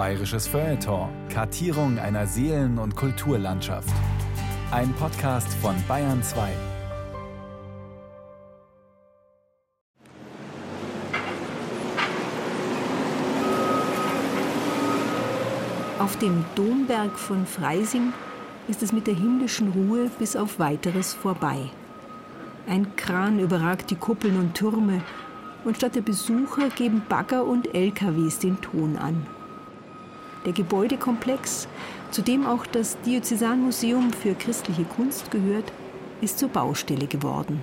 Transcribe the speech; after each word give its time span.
Bayerisches 0.00 0.46
Feuilleton. 0.46 1.10
Kartierung 1.28 1.98
einer 1.98 2.26
Seelen- 2.26 2.78
und 2.78 2.96
Kulturlandschaft. 2.96 3.92
Ein 4.70 4.94
Podcast 4.94 5.52
von 5.60 5.74
Bayern 5.86 6.22
2. 6.22 6.48
Auf 15.98 16.16
dem 16.16 16.46
Domberg 16.54 17.18
von 17.18 17.44
Freising 17.44 18.14
ist 18.68 18.82
es 18.82 18.94
mit 18.94 19.06
der 19.06 19.14
himmlischen 19.14 19.68
Ruhe 19.68 20.10
bis 20.18 20.34
auf 20.34 20.58
weiteres 20.58 21.12
vorbei. 21.12 21.58
Ein 22.66 22.96
Kran 22.96 23.38
überragt 23.38 23.90
die 23.90 23.96
Kuppeln 23.96 24.38
und 24.38 24.54
Türme 24.54 25.02
und 25.66 25.76
statt 25.76 25.94
der 25.94 26.00
Besucher 26.00 26.70
geben 26.70 27.02
Bagger 27.06 27.44
und 27.44 27.74
LKWs 27.74 28.38
den 28.38 28.58
Ton 28.62 28.96
an. 28.96 29.26
Der 30.44 30.52
Gebäudekomplex, 30.52 31.68
zu 32.10 32.22
dem 32.22 32.46
auch 32.46 32.66
das 32.66 33.00
Diözesanmuseum 33.02 34.12
für 34.12 34.34
christliche 34.34 34.84
Kunst 34.84 35.30
gehört, 35.30 35.72
ist 36.20 36.38
zur 36.38 36.48
Baustelle 36.48 37.06
geworden. 37.06 37.62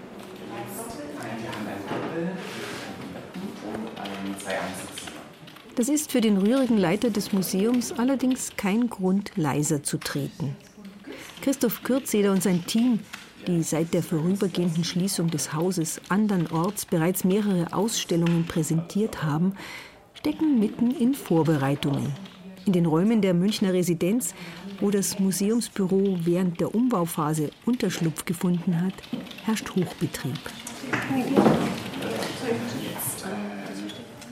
Das 5.76 5.90
ist 5.90 6.12
für 6.12 6.21
den 6.21 6.38
rührigen 6.38 6.77
Leiter 6.77 7.09
des 7.09 7.34
Museums 7.34 7.91
allerdings 7.91 8.52
kein 8.58 8.90
Grund, 8.90 9.32
leiser 9.35 9.84
zu 9.84 9.98
treten. 9.98 10.55
Christoph 11.41 11.84
Kürzeder 11.84 12.32
und 12.32 12.41
sein 12.41 12.66
Team 12.66 12.99
die 13.48 13.63
seit 13.63 13.94
der 13.94 14.04
vorübergehenden 14.04 14.84
Schließung 14.84 15.30
des 15.30 15.54
Hauses 15.54 16.02
andernorts 16.09 16.85
bereits 16.85 17.23
mehrere 17.23 17.71
Ausstellungen 17.71 18.46
präsentiert 18.46 19.23
haben, 19.23 19.54
stecken 20.13 20.59
mitten 20.59 20.91
in 20.91 21.13
Vorbereitungen. 21.13 22.13
In 22.67 22.73
den 22.73 22.85
Räumen 22.85 23.21
der 23.21 23.34
Münchner 23.34 23.71
Residenz, 23.71 24.34
wo 24.82 24.91
das 24.91 25.20
Museumsbüro 25.20 26.18
während 26.26 26.60
der 26.60 26.76
Umbauphase 26.76 27.49
Unterschlupf 27.65 28.26
gefunden 28.26 28.82
hat, 28.82 28.93
herrscht 29.46 29.70
Hochbetrieb. 29.70 30.37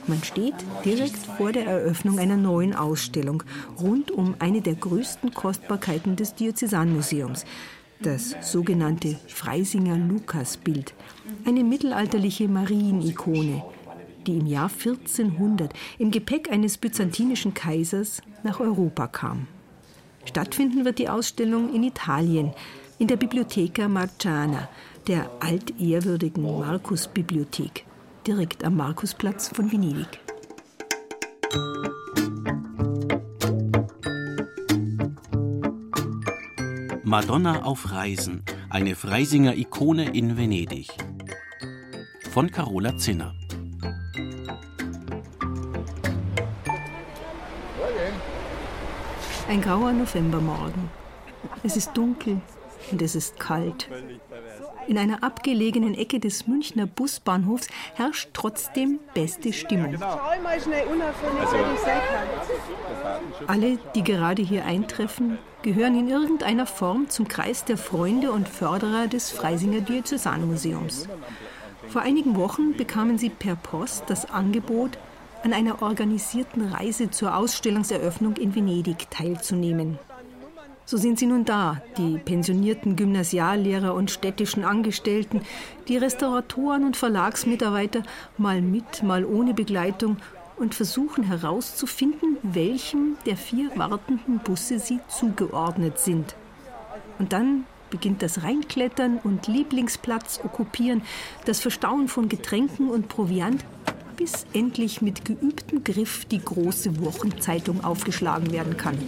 Man 0.06 0.22
steht 0.22 0.54
direkt 0.84 1.16
vor 1.16 1.52
der 1.52 1.64
Eröffnung 1.64 2.18
einer 2.18 2.36
neuen 2.36 2.74
Ausstellung 2.74 3.42
rund 3.80 4.10
um 4.10 4.34
eine 4.38 4.60
der 4.60 4.74
größten 4.74 5.32
Kostbarkeiten 5.32 6.16
des 6.16 6.34
Diözesanmuseums, 6.34 7.46
das 8.02 8.36
sogenannte 8.42 9.18
Freisinger 9.28 9.96
Lukasbild, 9.96 10.92
eine 11.46 11.64
mittelalterliche 11.64 12.48
Marienikone, 12.48 13.64
die 14.26 14.36
im 14.36 14.46
Jahr 14.46 14.70
1400 14.70 15.72
im 15.98 16.10
Gepäck 16.10 16.50
eines 16.50 16.78
byzantinischen 16.78 17.54
Kaisers 17.54 18.22
nach 18.42 18.60
Europa 18.60 19.06
kam. 19.06 19.48
Stattfinden 20.24 20.84
wird 20.84 20.98
die 20.98 21.08
Ausstellung 21.08 21.72
in 21.72 21.84
Italien, 21.84 22.52
in 22.98 23.08
der 23.08 23.16
Bibliotheca 23.16 23.88
Marciana, 23.88 24.68
der 25.06 25.30
altehrwürdigen 25.40 26.42
Markusbibliothek, 26.42 27.84
direkt 28.26 28.64
am 28.64 28.76
Markusplatz 28.76 29.48
von 29.48 29.70
Venedig. 29.70 30.20
Madonna 37.04 37.62
auf 37.62 37.92
Reisen, 37.92 38.42
eine 38.68 38.96
Freisinger 38.96 39.56
Ikone 39.56 40.10
in 40.10 40.36
Venedig. 40.36 40.88
Von 42.32 42.50
Carola 42.50 42.96
Zinner. 42.96 43.32
Ein 49.48 49.60
grauer 49.60 49.92
Novembermorgen. 49.92 50.90
Es 51.62 51.76
ist 51.76 51.96
dunkel 51.96 52.40
und 52.90 53.00
es 53.00 53.14
ist 53.14 53.38
kalt. 53.38 53.88
In 54.88 54.98
einer 54.98 55.22
abgelegenen 55.22 55.94
Ecke 55.94 56.20
des 56.20 56.46
Münchner 56.46 56.86
Busbahnhofs 56.86 57.68
herrscht 57.94 58.30
trotzdem 58.32 59.00
beste 59.14 59.52
Stimmung. 59.52 59.96
Alle, 63.46 63.78
die 63.94 64.02
gerade 64.02 64.42
hier 64.42 64.64
eintreffen, 64.64 65.38
gehören 65.62 65.98
in 65.98 66.08
irgendeiner 66.08 66.66
Form 66.66 67.08
zum 67.08 67.26
Kreis 67.28 67.64
der 67.64 67.78
Freunde 67.78 68.32
und 68.32 68.48
Förderer 68.48 69.06
des 69.06 69.30
Freisinger 69.30 69.80
Diözesanmuseums. 69.80 71.08
Vor 71.88 72.02
einigen 72.02 72.36
Wochen 72.36 72.76
bekamen 72.76 73.18
sie 73.18 73.30
per 73.30 73.56
Post 73.56 74.04
das 74.08 74.28
Angebot, 74.30 74.98
an 75.46 75.52
einer 75.52 75.80
organisierten 75.80 76.66
Reise 76.66 77.08
zur 77.12 77.36
Ausstellungseröffnung 77.36 78.36
in 78.36 78.56
Venedig 78.56 79.08
teilzunehmen. 79.12 79.96
So 80.84 80.96
sind 80.96 81.20
sie 81.20 81.26
nun 81.26 81.44
da, 81.44 81.80
die 81.96 82.18
pensionierten 82.18 82.96
Gymnasiallehrer 82.96 83.94
und 83.94 84.10
städtischen 84.10 84.64
Angestellten, 84.64 85.42
die 85.86 85.98
Restauratoren 85.98 86.84
und 86.84 86.96
Verlagsmitarbeiter, 86.96 88.02
mal 88.36 88.60
mit, 88.60 89.04
mal 89.04 89.24
ohne 89.24 89.54
Begleitung 89.54 90.16
und 90.56 90.74
versuchen 90.74 91.22
herauszufinden, 91.22 92.38
welchem 92.42 93.16
der 93.24 93.36
vier 93.36 93.70
wartenden 93.76 94.40
Busse 94.40 94.80
sie 94.80 94.98
zugeordnet 95.06 96.00
sind. 96.00 96.34
Und 97.20 97.32
dann 97.32 97.66
beginnt 97.90 98.20
das 98.20 98.42
Reinklettern 98.42 99.20
und 99.22 99.46
Lieblingsplatz 99.46 100.40
okkupieren, 100.42 101.02
das 101.44 101.60
Verstauen 101.60 102.08
von 102.08 102.28
Getränken 102.28 102.90
und 102.90 103.06
Proviant, 103.06 103.64
bis 104.16 104.46
endlich 104.52 105.02
mit 105.02 105.24
geübtem 105.24 105.84
Griff 105.84 106.24
die 106.24 106.40
große 106.40 107.00
Wochenzeitung 107.04 107.84
aufgeschlagen 107.84 108.52
werden 108.52 108.76
kann. 108.76 108.98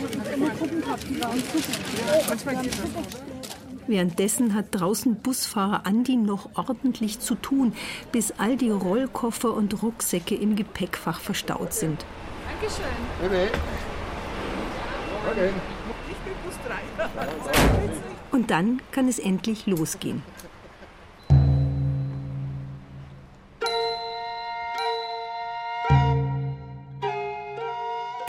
Währenddessen 3.87 4.55
hat 4.55 4.67
draußen 4.73 5.17
Busfahrer 5.17 5.87
Andi 5.87 6.17
noch 6.17 6.51
ordentlich 6.55 7.21
zu 7.21 7.35
tun, 7.35 7.73
bis 8.13 8.35
all 8.37 8.57
die 8.57 8.71
Rollkoffer 8.71 9.55
und 9.55 9.83
Rucksäcke 9.83 10.35
im 10.35 10.57
Gepäckfach 10.57 11.21
verstaut 11.21 11.73
sind. 11.73 12.05
Dankeschön. 12.61 12.85
Okay. 13.25 13.49
Okay. 15.31 15.51
Ich 16.11 16.17
bin 16.19 16.33
Bus 16.45 16.55
3. 16.67 18.37
Und 18.37 18.51
dann 18.51 18.83
kann 18.93 19.09
es 19.09 19.19
endlich 19.19 19.67
losgehen. 19.67 20.23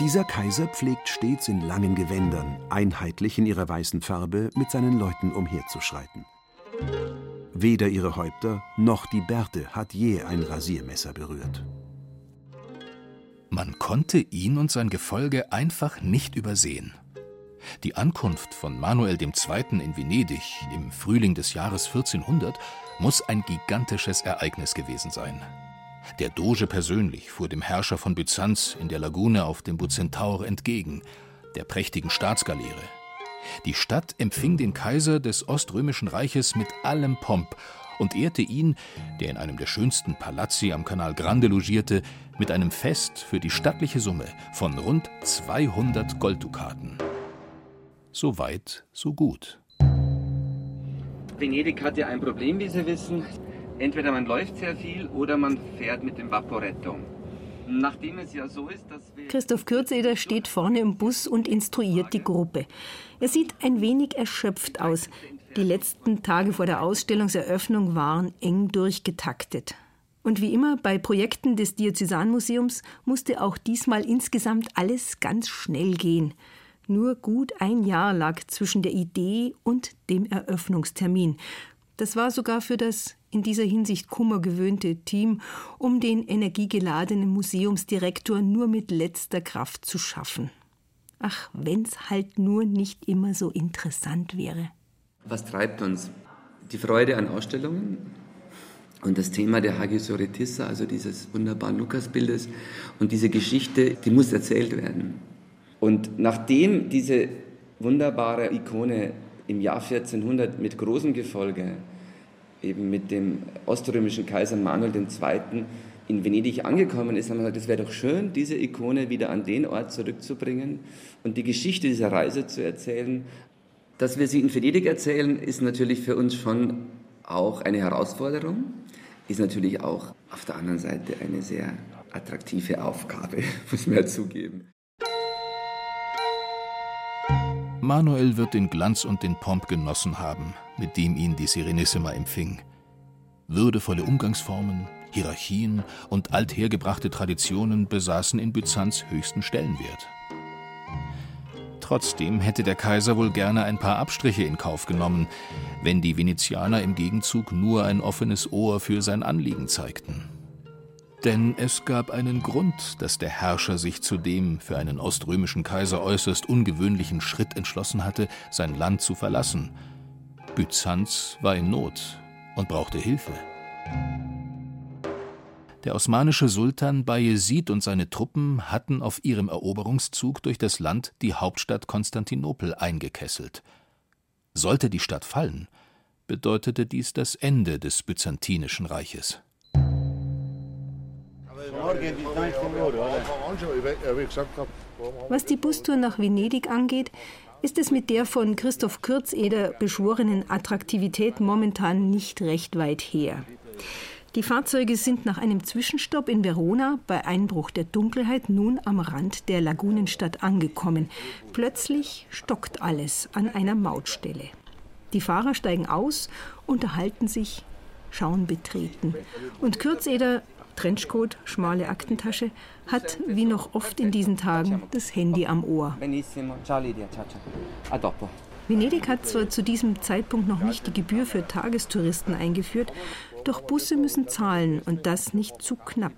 Dieser 0.10 0.24
Kaiser 0.24 0.66
pflegt 0.66 1.08
stets 1.08 1.50
in 1.50 1.62
langen 1.62 1.94
Gewändern, 1.94 2.58
einheitlich 2.72 3.38
in 3.38 3.46
ihrer 3.46 3.70
weißen 3.70 4.02
Farbe, 4.02 4.50
mit 4.56 4.72
seinen 4.72 4.98
Leuten 4.98 5.32
umherzuschreiten. 5.32 6.26
Weder 7.54 7.88
ihre 7.90 8.16
Häupter 8.16 8.64
noch 8.76 9.06
die 9.06 9.22
Bärte 9.22 9.68
hat 9.68 9.94
je 9.94 10.24
ein 10.24 10.42
Rasiermesser 10.42 11.14
berührt. 11.14 11.64
Man 13.52 13.78
konnte 13.78 14.18
ihn 14.18 14.58
und 14.58 14.72
sein 14.72 14.90
Gefolge 14.90 15.52
einfach 15.52 16.02
nicht 16.02 16.34
übersehen. 16.34 16.96
Die 17.84 17.96
Ankunft 17.96 18.56
von 18.56 18.80
Manuel 18.80 19.16
II. 19.22 19.32
in 19.70 19.96
Venedig 19.96 20.66
im 20.74 20.92
Frühling 20.92 21.36
des 21.36 21.54
Jahres 21.54 21.86
1400 21.86 22.58
muss 22.98 23.22
ein 23.22 23.44
gigantisches 23.44 24.22
Ereignis 24.22 24.74
gewesen 24.74 25.12
sein. 25.12 25.40
Der 26.18 26.30
Doge 26.30 26.68
persönlich 26.68 27.30
fuhr 27.30 27.48
dem 27.48 27.62
Herrscher 27.62 27.98
von 27.98 28.16
Byzanz 28.16 28.76
in 28.80 28.88
der 28.88 29.00
Lagune 29.00 29.46
auf 29.46 29.62
dem 29.62 29.78
Bucentaur 29.78 30.46
entgegen, 30.46 31.02
der 31.56 31.64
prächtigen 31.64 32.10
Staatsgaleere. 32.10 32.82
Die 33.66 33.74
Stadt 33.74 34.16
empfing 34.18 34.58
den 34.58 34.74
Kaiser 34.74 35.20
des 35.20 35.48
Oströmischen 35.48 36.08
Reiches 36.08 36.56
mit 36.56 36.68
allem 36.84 37.18
Pomp 37.22 37.56
und 38.00 38.16
ehrte 38.16 38.42
ihn, 38.42 38.76
der 39.20 39.30
in 39.30 39.38
einem 39.38 39.58
der 39.58 39.66
schönsten 39.66 40.16
Palazzi 40.16 40.72
am 40.72 40.86
Kanal 40.86 41.14
Grande 41.14 41.48
logierte, 41.48 42.02
mit 42.38 42.52
einem 42.52 42.72
Fest 42.72 43.20
für 43.20 43.40
die 43.40 43.50
stattliche 43.50 44.00
Summe 44.00 44.26
von 44.54 44.78
rund 44.80 45.10
200 45.24 46.20
Golddukaten. 46.20 46.98
So 48.12 48.38
weit, 48.38 48.86
so 48.94 49.14
gut. 49.14 49.60
Venedig 51.38 51.82
hatte 51.84 52.06
ein 52.08 52.20
Problem, 52.20 52.60
wie 52.60 52.68
Sie 52.68 52.86
wissen. 52.86 53.24
Entweder 53.80 54.12
man 54.12 54.26
läuft 54.26 54.58
sehr 54.58 54.76
viel 54.76 55.08
oder 55.08 55.38
man 55.38 55.58
fährt 55.78 56.04
mit 56.04 56.18
dem 56.18 56.30
Vaporetto. 56.30 56.98
Nachdem 57.66 58.20
es 58.20 58.34
ja 58.34 58.48
so 58.50 58.68
ist, 58.68 58.84
dass 58.90 59.16
wir 59.16 59.28
Christoph 59.28 59.66
Kürzeder 59.66 60.16
steht 60.16 60.48
vorne 60.48 60.80
im 60.80 60.98
Bus 60.98 61.28
und 61.28 61.48
instruiert 61.48 62.14
die 62.14 62.24
Gruppe. 62.24 62.66
Er 63.20 63.28
sieht 63.30 63.56
ein 63.62 63.80
wenig 63.80 64.18
erschöpft 64.18 64.82
aus. 64.82 65.10
Die 65.56 65.64
letzten 65.64 66.24
Tage 66.24 66.52
vor 66.52 66.66
der 66.66 66.82
Ausstellungseröffnung 66.82 67.96
waren 67.96 68.34
eng 68.42 68.70
durchgetaktet. 68.70 69.76
Und 70.24 70.42
wie 70.42 70.54
immer 70.54 70.78
bei 70.78 70.98
Projekten 70.98 71.56
des 71.56 71.76
Diözesanmuseums 71.76 72.82
musste 73.06 73.42
auch 73.42 73.58
diesmal 73.58 74.04
insgesamt 74.04 74.70
alles 74.76 75.20
ganz 75.20 75.48
schnell 75.48 75.94
gehen. 75.94 76.34
Nur 76.88 77.16
gut 77.16 77.54
ein 77.60 77.84
Jahr 77.84 78.14
lag 78.14 78.42
zwischen 78.48 78.82
der 78.82 78.92
Idee 78.94 79.54
und 79.64 79.92
dem 80.10 80.26
Eröffnungstermin. 80.26 81.38
Das 82.00 82.16
war 82.16 82.32
sogar 82.32 82.62
für 82.62 82.78
das 82.78 83.16
in 83.30 83.44
dieser 83.44 83.66
Hinsicht 83.66 84.10
kummergewöhnte 84.10 84.96
Team 85.04 85.42
um 85.80 86.00
den 86.00 86.26
energiegeladenen 86.26 87.28
Museumsdirektor 87.28 88.42
nur 88.42 88.70
mit 88.70 88.90
letzter 88.90 89.42
Kraft 89.42 89.84
zu 89.84 89.98
schaffen. 89.98 90.50
Ach, 91.20 91.50
wenn's 91.52 92.10
halt 92.10 92.40
nur 92.40 92.64
nicht 92.64 93.10
immer 93.10 93.34
so 93.34 93.50
interessant 93.50 94.38
wäre. 94.38 94.70
Was 95.26 95.44
treibt 95.44 95.82
uns? 95.82 96.10
Die 96.72 96.78
Freude 96.78 97.18
an 97.18 97.28
Ausstellungen 97.28 97.98
und 99.02 99.18
das 99.18 99.32
Thema 99.32 99.60
der 99.60 99.78
Hagiosoretissa, 99.78 100.68
also 100.68 100.86
dieses 100.86 101.28
wunderbaren 101.34 101.78
Lukasbildes 101.78 102.48
und 103.02 103.12
diese 103.12 103.28
Geschichte, 103.28 103.96
die 103.96 104.12
muss 104.12 104.32
erzählt 104.32 104.72
werden. 104.78 105.16
Und 105.82 106.18
nachdem 106.18 106.88
diese 106.88 107.28
wunderbare 107.80 108.54
Ikone 108.54 109.12
im 109.48 109.60
Jahr 109.60 109.82
1400 109.82 110.60
mit 110.60 110.78
großem 110.78 111.14
Gefolge 111.14 111.76
eben 112.62 112.90
mit 112.90 113.12
dem 113.12 113.44
oströmischen 113.66 114.26
Kaiser 114.26 114.56
Manuel 114.56 114.92
II. 114.96 115.66
in 116.08 116.24
Venedig 116.24 116.66
angekommen 116.66 117.16
ist, 117.16 117.30
haben 117.30 117.38
wir 117.38 117.44
gesagt, 117.52 117.58
es 117.58 117.68
wäre 117.68 117.84
doch 117.84 117.92
schön, 117.92 118.34
diese 118.34 118.56
Ikone 118.56 119.10
wieder 119.10 119.30
an 119.30 119.44
den 119.44 119.66
Ort 119.66 119.92
zurückzubringen 119.92 120.80
und 121.24 121.38
die 121.38 121.44
Geschichte 121.44 121.88
dieser 121.88 122.12
Reise 122.12 122.48
zu 122.48 122.64
erzählen. 122.64 123.26
Dass 123.98 124.18
wir 124.18 124.28
sie 124.28 124.40
in 124.40 124.54
Venedig 124.54 124.86
erzählen, 124.86 125.38
ist 125.38 125.62
natürlich 125.62 126.02
für 126.02 126.16
uns 126.16 126.36
schon 126.36 126.88
auch 127.24 127.62
eine 127.62 127.80
Herausforderung, 127.80 128.66
ist 129.28 129.40
natürlich 129.40 129.82
auch 129.82 130.16
auf 130.32 130.46
der 130.46 130.56
anderen 130.56 130.80
Seite 130.80 131.14
eine 131.22 131.42
sehr 131.42 131.74
attraktive 132.12 132.84
Aufgabe, 132.84 133.44
muss 133.72 133.88
man 133.88 133.98
ja 133.98 134.06
zugeben. 134.06 134.72
Manuel 137.90 138.38
wird 138.38 138.54
den 138.54 138.70
Glanz 138.70 139.04
und 139.04 139.24
den 139.24 139.36
Pomp 139.36 139.68
genossen 139.68 140.20
haben, 140.20 140.54
mit 140.78 140.96
dem 140.96 141.18
ihn 141.18 141.36
die 141.36 141.48
Serenissima 141.48 142.12
empfing. 142.12 142.62
Würdevolle 143.48 144.04
Umgangsformen, 144.04 144.88
Hierarchien 145.10 145.84
und 146.08 146.32
althergebrachte 146.32 147.10
Traditionen 147.10 147.88
besaßen 147.88 148.38
in 148.38 148.54
Byzanz 148.54 149.06
höchsten 149.10 149.42
Stellenwert. 149.42 150.08
Trotzdem 151.80 152.40
hätte 152.40 152.62
der 152.62 152.76
Kaiser 152.76 153.18
wohl 153.18 153.32
gerne 153.32 153.64
ein 153.64 153.80
paar 153.80 153.98
Abstriche 153.98 154.44
in 154.44 154.60
Kauf 154.60 154.86
genommen, 154.86 155.28
wenn 155.82 156.00
die 156.00 156.16
Venezianer 156.16 156.84
im 156.84 156.94
Gegenzug 156.94 157.52
nur 157.52 157.86
ein 157.86 158.02
offenes 158.02 158.54
Ohr 158.54 158.80
für 158.80 159.02
sein 159.02 159.24
Anliegen 159.24 159.68
zeigten. 159.68 160.30
Denn 161.24 161.56
es 161.58 161.84
gab 161.84 162.12
einen 162.12 162.42
Grund, 162.42 163.02
dass 163.02 163.18
der 163.18 163.30
Herrscher 163.30 163.78
sich 163.78 164.02
zu 164.02 164.18
dem 164.18 164.60
für 164.62 164.78
einen 164.78 165.00
oströmischen 165.00 165.64
Kaiser 165.64 166.02
äußerst 166.02 166.48
ungewöhnlichen 166.48 167.20
Schritt 167.20 167.58
entschlossen 167.58 168.06
hatte, 168.06 168.30
sein 168.52 168.76
Land 168.76 169.02
zu 169.02 169.16
verlassen. 169.16 169.72
Byzanz 170.56 171.38
war 171.42 171.56
in 171.56 171.70
Not 171.70 172.18
und 172.56 172.70
brauchte 172.70 172.98
Hilfe. 172.98 173.34
Der 175.84 175.96
osmanische 175.96 176.50
Sultan 176.50 177.06
Bayezid 177.06 177.70
und 177.70 177.82
seine 177.82 178.10
Truppen 178.10 178.72
hatten 178.72 179.02
auf 179.02 179.24
ihrem 179.24 179.50
Eroberungszug 179.50 180.42
durch 180.44 180.58
das 180.58 180.80
Land 180.80 181.14
die 181.22 181.34
Hauptstadt 181.34 181.88
Konstantinopel 181.88 182.76
eingekesselt. 182.76 183.64
Sollte 184.54 184.90
die 184.90 185.00
Stadt 185.00 185.24
fallen, 185.24 185.68
bedeutete 186.28 186.86
dies 186.86 187.14
das 187.14 187.36
Ende 187.36 187.80
des 187.80 188.04
Byzantinischen 188.04 188.86
Reiches. 188.86 189.42
Was 195.30 195.46
die 195.46 195.58
Bustour 195.58 195.96
nach 195.96 196.20
Venedig 196.20 196.70
angeht, 196.70 197.12
ist 197.62 197.78
es 197.78 197.92
mit 197.92 198.10
der 198.10 198.26
von 198.26 198.56
Christoph 198.56 199.02
Kürzeder 199.02 199.74
beschworenen 199.80 200.50
Attraktivität 200.50 201.40
momentan 201.40 202.10
nicht 202.10 202.42
recht 202.42 202.78
weit 202.78 203.02
her. 203.02 203.44
Die 204.36 204.44
Fahrzeuge 204.44 204.96
sind 204.96 205.26
nach 205.26 205.40
einem 205.40 205.64
Zwischenstopp 205.64 206.30
in 206.30 206.44
Verona 206.44 207.00
bei 207.08 207.26
Einbruch 207.26 207.72
der 207.72 207.84
Dunkelheit 207.86 208.48
nun 208.48 208.80
am 208.86 209.00
Rand 209.00 209.50
der 209.50 209.60
Lagunenstadt 209.60 210.44
angekommen. 210.44 211.10
Plötzlich 211.52 212.28
stockt 212.30 212.82
alles 212.82 213.28
an 213.34 213.50
einer 213.50 213.74
Mautstelle. 213.74 214.50
Die 215.14 215.22
Fahrer 215.22 215.56
steigen 215.56 215.88
aus, 215.88 216.30
unterhalten 216.68 217.28
sich, 217.28 217.64
schauen 218.12 218.46
betreten. 218.46 219.16
Und 219.60 219.80
Kürzeder 219.80 220.44
Trenchcoat, 220.80 221.38
schmale 221.44 221.90
Aktentasche, 221.90 222.52
hat 222.88 223.18
wie 223.28 223.44
noch 223.44 223.76
oft 223.76 224.00
in 224.00 224.12
diesen 224.12 224.38
Tagen 224.38 224.82
das 224.92 225.14
Handy 225.14 225.46
am 225.46 225.66
Ohr. 225.66 225.98
Venedig 228.70 229.08
hat 229.10 229.26
zwar 229.26 229.50
zu 229.50 229.62
diesem 229.62 230.02
Zeitpunkt 230.02 230.48
noch 230.48 230.62
nicht 230.62 230.88
die 230.88 230.94
Gebühr 230.94 231.26
für 231.26 231.46
Tagestouristen 231.46 232.34
eingeführt, 232.34 232.94
doch 233.44 233.60
Busse 233.60 233.98
müssen 233.98 234.30
zahlen 234.30 234.82
und 234.86 235.06
das 235.06 235.34
nicht 235.34 235.62
zu 235.62 235.76
knapp. 235.76 236.14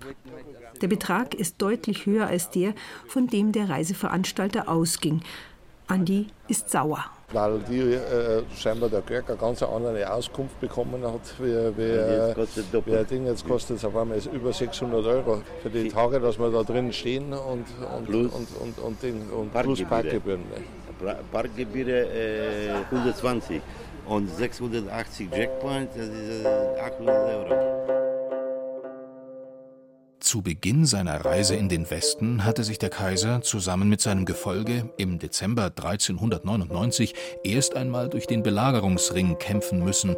Der 0.80 0.88
Betrag 0.88 1.34
ist 1.34 1.60
deutlich 1.60 2.06
höher 2.06 2.28
als 2.28 2.50
der, 2.50 2.74
von 3.08 3.26
dem 3.26 3.50
der 3.50 3.68
Reiseveranstalter 3.68 4.68
ausging. 4.68 5.22
Andi 5.88 6.28
ist 6.46 6.70
sauer 6.70 7.04
weil 7.32 7.58
die 7.60 7.80
äh, 7.80 8.42
scheinbar 8.56 8.88
der 8.88 9.02
Kirk 9.02 9.28
eine 9.28 9.38
ganz 9.38 9.62
andere 9.62 10.12
Auskunft 10.12 10.60
bekommen 10.60 11.02
hat, 11.04 11.20
wie, 11.38 11.76
wie, 11.76 11.82
äh, 11.82 12.34
wie 12.86 12.96
ein 12.96 13.06
Ding. 13.06 13.26
Jetzt 13.26 13.46
kostet 13.46 13.78
es 13.78 13.84
auf 13.84 13.96
einmal 13.96 14.18
über 14.32 14.52
600 14.52 15.06
Euro 15.06 15.42
für 15.62 15.70
die 15.70 15.88
Tage, 15.88 16.20
dass 16.20 16.38
wir 16.38 16.50
da 16.50 16.62
drin 16.62 16.92
stehen 16.92 17.32
und, 17.32 17.66
und, 17.96 18.04
plus, 18.06 18.32
und, 18.32 18.48
und, 18.60 18.78
und, 18.78 19.02
Ding, 19.02 19.28
und 19.30 19.52
plus 19.52 19.82
Parkgebühren. 19.82 20.42
Parkgebühren 21.32 21.88
äh, 21.90 22.70
120 22.90 23.60
und 24.06 24.28
680 24.28 25.28
Jackpoints, 25.34 25.96
das 25.96 26.08
ist 26.08 26.46
800 26.46 27.08
Euro. 27.08 27.91
Zu 30.32 30.40
Beginn 30.40 30.86
seiner 30.86 31.22
Reise 31.26 31.56
in 31.56 31.68
den 31.68 31.90
Westen 31.90 32.46
hatte 32.46 32.64
sich 32.64 32.78
der 32.78 32.88
Kaiser 32.88 33.42
zusammen 33.42 33.90
mit 33.90 34.00
seinem 34.00 34.24
Gefolge 34.24 34.90
im 34.96 35.18
Dezember 35.18 35.64
1399 35.64 37.12
erst 37.44 37.76
einmal 37.76 38.08
durch 38.08 38.26
den 38.26 38.42
Belagerungsring 38.42 39.36
kämpfen 39.36 39.84
müssen, 39.84 40.16